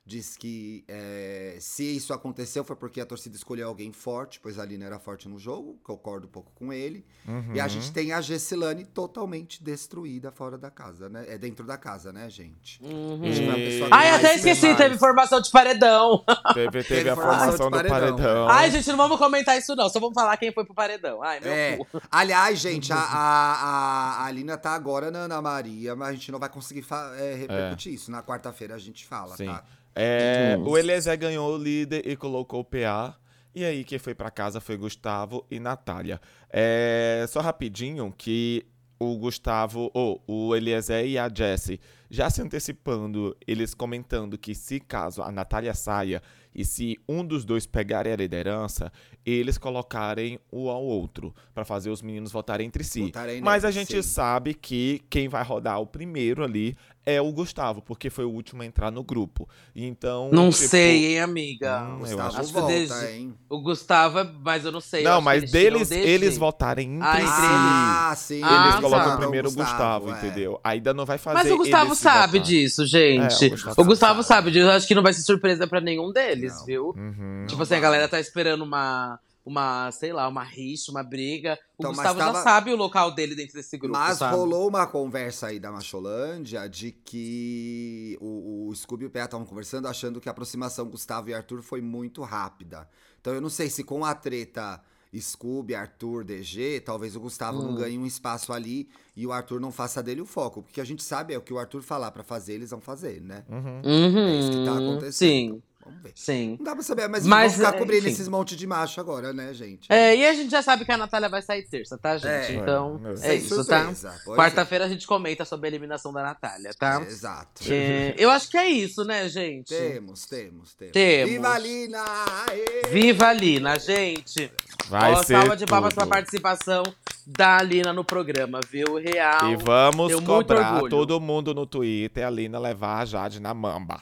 diz 0.10 0.36
que 0.36 0.84
é, 0.88 1.56
se 1.60 1.84
isso 1.96 2.12
aconteceu 2.14 2.64
foi 2.64 2.76
porque 2.76 3.00
a 3.00 3.06
torcida 3.06 3.36
escolheu 3.36 3.68
alguém 3.68 3.92
forte, 3.94 4.40
pois 4.40 4.58
a 4.58 4.66
Lina 4.66 4.86
era 4.86 4.98
forte 4.98 5.30
no 5.30 5.38
jogo. 5.38 5.80
Concordo 5.84 6.26
um 6.26 6.30
pouco 6.32 6.52
com 6.56 6.74
ele. 6.74 7.06
Uhum. 7.28 7.54
E 7.54 7.60
a 7.62 7.68
gente 7.68 7.92
tem 7.92 8.12
a 8.12 8.20
Gessilane 8.20 8.86
totalmente 8.86 9.64
destruída 9.64 10.32
fora 10.32 10.58
da 10.58 10.72
casa, 10.72 11.08
né? 11.10 11.26
É 11.28 11.38
dentro 11.38 11.64
da 11.64 11.78
casa, 11.78 12.12
né, 12.12 12.28
gente? 12.28 12.84
Uhum. 12.84 13.20
Pessoa 13.22 13.90
Ai, 13.92 14.10
até 14.10 14.34
esqueci, 14.36 14.76
teve 14.76 14.98
formação 14.98 15.40
de 15.40 15.52
paredão. 15.52 16.24
Teve, 16.56 16.72
teve 16.84 16.84
Teve 17.00 17.10
a 17.12 17.16
formação 17.16 17.52
de 17.52 17.58
do 17.58 17.70
paredão. 17.70 18.16
paredão. 18.18 18.50
Ai, 18.50 18.72
gente, 18.72 18.90
não 18.90 18.98
vamos 18.98 19.18
comentar 19.20 19.58
isso 19.60 19.76
não. 19.76 19.88
Só 19.90 20.00
vamos 20.00 20.16
falar 20.16 20.36
quem 20.38 20.52
foi 20.52 20.66
pro 20.66 20.74
paredão. 20.74 21.22
Ai, 21.22 21.40
meu 21.40 21.52
É. 21.52 21.78
cu. 21.78 21.88
Aliás, 22.10 22.58
gente, 22.60 22.92
a, 22.92 22.98
a, 22.98 23.54
a, 23.54 24.26
a 24.26 24.32
Lina 24.32 24.58
tá 24.58 24.72
agora 24.72 25.12
na 25.12 25.20
Ana 25.20 25.40
Maria, 25.40 25.96
mas 25.96 26.10
a 26.10 26.14
gente 26.14 26.32
não 26.32 26.40
vai 26.40 26.50
conseguir 26.50 26.84
é, 27.20 27.36
repercutir 27.36 27.94
isso. 27.94 28.10
Na 28.10 28.24
quarta-feira 28.24 28.74
a 28.74 28.80
gente 28.80 29.06
fala, 29.06 29.36
Sim. 29.38 29.46
tá? 29.46 29.64
É, 30.02 30.56
Uhum. 30.58 30.70
O 30.70 30.78
Eliezer 30.78 31.18
ganhou 31.18 31.54
o 31.54 31.58
líder 31.58 32.08
e 32.08 32.16
colocou 32.16 32.62
o 32.62 32.64
PA. 32.64 33.18
E 33.54 33.66
aí, 33.66 33.84
quem 33.84 34.00
foi 34.00 34.16
pra 34.16 34.32
casa 34.32 34.62
foi 34.62 34.78
Gustavo 34.78 35.46
e 35.52 35.60
Natália. 35.60 36.22
É, 36.50 37.26
só 37.28 37.42
rapidinho 37.42 38.14
que 38.18 38.66
o 38.98 39.18
Gustavo, 39.18 39.90
ou 39.94 40.22
o 40.28 40.56
Eliezer 40.56 41.06
e 41.06 41.18
a 41.18 41.30
Jessie 41.34 41.80
já 42.10 42.30
se 42.30 42.42
antecipando, 42.42 43.36
eles 43.48 43.74
comentando 43.74 44.38
que 44.38 44.56
se 44.56 44.80
caso 44.80 45.22
a 45.22 45.32
Natália 45.32 45.74
saia 45.74 46.22
e 46.54 46.66
se 46.66 46.98
um 47.08 47.24
dos 47.24 47.46
dois 47.46 47.66
pegarem 47.68 48.12
a 48.12 48.16
liderança, 48.16 48.92
eles 49.26 49.58
colocarem 49.58 50.40
o 50.52 50.70
ao 50.70 50.84
outro 50.84 51.34
pra 51.54 51.64
fazer 51.64 51.90
os 51.92 52.02
meninos 52.02 52.32
votarem 52.32 52.66
entre 52.68 52.84
si. 52.84 53.04
Votarem 53.04 53.42
Mas 53.42 53.64
a 53.64 53.72
gente 53.72 53.94
sim. 53.94 54.02
sabe 54.02 54.54
que 54.54 55.02
quem 55.10 55.28
vai 55.30 55.44
rodar 55.44 55.80
o 55.80 55.86
primeiro 55.86 56.44
ali 56.44 56.76
é 57.06 57.20
o 57.22 57.32
Gustavo, 57.32 57.82
porque 57.82 58.10
foi 58.10 58.24
o 58.26 58.30
último 58.30 58.62
a 58.62 58.66
entrar 58.66 58.92
no 58.92 59.04
grupo. 59.04 59.48
Então, 59.76 60.30
Não 60.32 60.50
tipo, 60.52 60.68
sei, 60.70 61.06
hein, 61.14 61.20
amiga. 61.22 61.82
Hum, 61.84 61.94
eu 61.94 62.00
Gustavo 62.18 62.28
acho 62.38 62.48
que 62.48 62.54
volta, 62.54 62.68
desde- 62.68 63.06
hein? 63.08 63.34
O 63.50 63.62
Gustavo, 63.62 64.20
é- 64.20 64.32
mas 64.44 64.66
eu 64.66 64.72
não 64.72 64.82
sei. 64.82 65.04
Não, 65.04 65.14
acho 65.16 65.22
mas 65.24 65.52
deles, 65.52 65.90
desse. 65.90 66.08
eles 66.08 66.38
votarem 66.38 66.96
entre 66.98 67.08
Ah, 67.08 67.16
si. 67.16 67.24
Ah, 67.32 68.16
sim. 68.16 68.42
Ah, 68.44 68.62
Eles 68.64 68.76
tá. 68.76 68.82
colocam 68.82 69.18
primeiro 69.18 69.50
o 69.50 69.52
Gustavo, 69.54 70.10
é. 70.10 70.18
entendeu? 70.18 70.60
Ainda 70.64 70.94
não 70.94 71.06
vai 71.06 71.18
fazer. 71.18 71.38
Mas 71.38 71.52
o 71.52 71.58
Gustavo 71.58 71.96
sabe 71.96 72.40
disso, 72.40 72.86
gente. 72.86 73.46
É, 73.46 73.48
o 73.48 73.50
o 73.50 73.52
Gustavo 73.52 73.86
Gustavo, 73.86 74.24
sabe. 74.24 74.24
sabe 74.24 74.52
disso. 74.52 74.66
Eu 74.68 74.72
acho 74.72 74.88
que 74.88 74.94
não 74.96 75.04
vai 75.04 75.14
ser 75.14 75.22
surpresa 75.24 75.66
pra 75.68 75.82
nenhum 75.82 76.12
deles, 76.12 76.54
Não. 76.60 76.66
viu? 76.66 76.94
Uhum. 76.96 77.46
Tipo 77.48 77.64
assim, 77.64 77.76
a 77.76 77.80
galera 77.80 78.08
tá 78.08 78.20
esperando 78.20 78.64
uma, 78.64 79.20
uma, 79.46 79.92
sei 79.92 80.14
lá, 80.14 80.28
uma 80.28 80.44
rixa, 80.44 80.92
uma 80.92 81.04
briga. 81.04 81.54
O 81.78 81.82
Então, 81.84 81.92
Gustavo 81.92 82.20
já 82.20 82.26
tava- 82.28 82.44
sabe 82.44 82.72
o 82.72 82.76
local 82.76 83.14
dele 83.16 83.36
dentro 83.36 83.54
desse 83.54 83.78
grupo, 83.78 83.98
Mas 83.98 84.18
sabe? 84.18 84.36
rolou 84.36 84.68
uma 84.68 84.86
conversa 84.86 85.48
aí 85.48 85.60
da 85.60 85.72
Macholândia 85.72 86.68
de 86.68 86.92
que 86.92 88.18
o, 88.22 88.68
o 88.70 88.76
Scooby 88.76 89.06
e 89.06 89.08
o 89.08 89.10
Pé 89.10 89.24
estavam 89.24 89.46
conversando 89.46 89.88
achando 89.88 90.20
que 90.22 90.30
a 90.30 90.32
aproximação 90.32 90.88
Gustavo 90.90 91.30
e 91.30 91.34
Arthur 91.34 91.62
foi 91.62 91.82
muito 91.82 92.22
rápida. 92.22 92.88
Então 93.20 93.34
eu 93.34 93.42
não 93.42 93.50
sei 93.50 93.70
se 93.70 93.84
com 93.84 94.06
a 94.06 94.14
treta 94.14 94.82
Scooby, 95.18 95.74
Arthur, 95.74 96.24
DG, 96.24 96.82
talvez 96.82 97.16
o 97.16 97.20
Gustavo 97.20 97.60
Hum. 97.60 97.64
não 97.64 97.76
ganhe 97.76 97.98
um 97.98 98.06
espaço 98.06 98.54
ali 98.54 98.88
e 99.16 99.26
o 99.26 99.32
Arthur 99.32 99.60
não 99.60 99.72
faça 99.72 100.04
dele 100.04 100.22
o 100.22 100.26
foco. 100.26 100.62
Porque 100.62 100.80
a 100.80 100.86
gente 100.86 101.02
sabe 101.02 101.34
é 101.34 101.38
o 101.38 101.42
que 101.42 101.52
o 101.54 101.58
Arthur 101.58 101.82
falar 101.82 102.12
pra 102.12 102.24
fazer, 102.24 102.54
eles 102.54 102.70
vão 102.70 102.80
fazer, 102.80 103.20
né? 103.22 103.44
Uhum. 103.50 103.82
Uhum, 103.84 104.28
É 104.28 104.36
isso 104.40 104.52
que 104.52 104.64
tá 104.64 104.78
acontecendo. 104.78 105.12
Sim, 105.56 105.64
Vamos 105.90 106.04
ver. 106.04 106.12
sim. 106.16 106.56
Não 106.58 106.66
dá 106.66 106.74
pra 106.74 106.84
saber, 106.84 107.08
mas, 107.10 107.26
Mas, 107.26 107.54
vamos 107.54 107.66
ficar 107.66 107.76
é, 107.76 107.80
cobrindo 107.80 108.04
enfim. 108.06 108.14
esses 108.14 108.28
monte 108.28 108.56
de 108.56 108.66
macho 108.68 109.00
agora, 109.02 109.34
né, 109.34 109.54
gente? 109.54 109.92
É, 109.92 110.16
e 110.16 110.26
a 110.26 110.34
gente 110.34 110.50
já 110.50 110.62
sabe 110.62 110.86
que 110.86 110.92
a 110.92 110.98
Natália 110.98 111.28
vai 111.30 111.42
sair 111.42 111.64
terça, 111.68 111.98
tá, 111.98 112.18
gente? 112.18 112.30
É. 112.30 112.54
então, 112.56 113.00
É. 113.22 113.30
é 113.32 113.36
isso, 113.36 113.66
tá? 113.66 113.80
surpresa, 113.80 114.22
pois 114.26 114.38
Quarta-feira 114.38 114.86
a 114.86 114.90
gente 114.90 115.06
comenta 115.08 115.44
sobre 115.46 115.68
a 115.68 115.70
eliminação 115.70 116.14
da 116.14 116.24
Natália, 116.24 116.72
tá? 116.78 117.02
é. 117.02 117.08
Exato. 117.08 117.62
É, 117.70 118.16
eu 118.18 118.30
acho 118.30 118.50
que 118.50 118.58
é 118.58 118.68
isso, 118.70 119.04
né, 119.04 119.28
gente? 119.28 119.70
Temos, 119.76 120.26
temos, 120.26 120.74
temos. 120.74 120.92
Temos. 120.94 121.30
Viva 121.32 121.50
a 121.50 121.58
Lina! 121.60 122.04
Aê! 122.50 122.82
Viva 122.90 123.28
a 123.28 123.34
Lina, 123.34 123.80
gente! 123.80 124.52
Vai 124.88 125.14
Ó, 125.14 125.24
ser 125.24 125.34
salva 125.36 125.56
de 125.58 125.66
palmas 125.66 125.94
pra 125.94 126.06
participação 126.08 126.84
da 127.26 127.62
Lina 127.62 127.94
no 127.94 128.04
programa, 128.04 128.60
viu? 128.72 128.96
Real. 128.98 129.52
E 129.52 129.56
vamos 129.58 130.08
Tenho 130.08 130.22
cobrar 130.24 130.82
todo 130.90 131.20
mundo 131.20 131.54
no 131.54 131.66
Twitter 131.66 132.26
a 132.26 132.30
Lina 132.30 132.58
levar 132.58 133.02
a 133.02 133.06
Jade 133.06 133.40
na 133.40 133.54
mamba. 133.54 134.02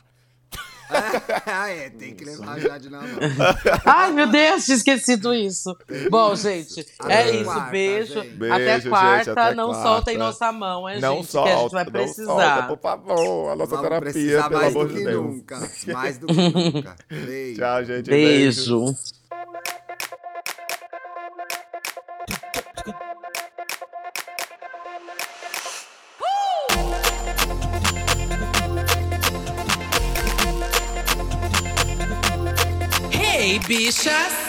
ah, 1.46 1.70
é, 1.70 1.90
tem 1.90 2.16
que 2.16 2.24
levar 2.24 2.54
a 2.54 2.60
Jade 2.60 2.90
na 2.90 3.02
mão. 3.02 3.10
Ai, 3.86 4.12
meu 4.12 4.28
Deus, 4.28 4.66
tinha 4.66 4.78
esquecido 4.78 5.34
isso. 5.34 5.76
Bom, 6.10 6.36
gente, 6.36 6.86
é 7.08 7.32
isso. 7.32 7.44
quarta, 7.44 7.72
beijo. 7.72 8.14
gente. 8.14 8.30
Beijo, 8.36 8.54
até 8.54 8.76
gente, 8.80 8.90
quarta. 8.90 9.32
até 9.32 9.56
não 9.56 9.70
quarta. 9.70 9.84
soltem 9.84 10.18
nossa 10.18 10.52
mão, 10.52 10.90
hein, 10.90 11.00
não 11.00 11.18
gente? 11.18 11.28
solta, 11.32 11.50
que 11.50 11.56
a 11.56 11.62
gente 11.62 11.72
vai 11.72 11.84
não 11.86 11.92
precisar. 11.92 12.26
solta, 12.26 12.64
por 12.64 12.80
favor. 12.80 13.50
A 13.52 13.56
nossa 13.56 13.76
Vamos 13.76 13.90
terapia, 13.90 14.44
pelo 14.44 14.54
mais 14.62 14.76
amor 14.76 14.88
do 14.88 14.94
de 14.94 15.00
que 15.00 15.06
Deus. 15.06 15.26
nunca. 15.26 15.72
Mais 15.88 16.18
do 16.18 16.28
que 16.28 16.34
nunca. 16.50 16.96
Beijo. 17.10 17.60
Tchau, 17.60 17.84
gente. 17.86 18.10
Beijo. 18.10 18.96
Hey, 33.48 33.60
bichas! 33.60 34.47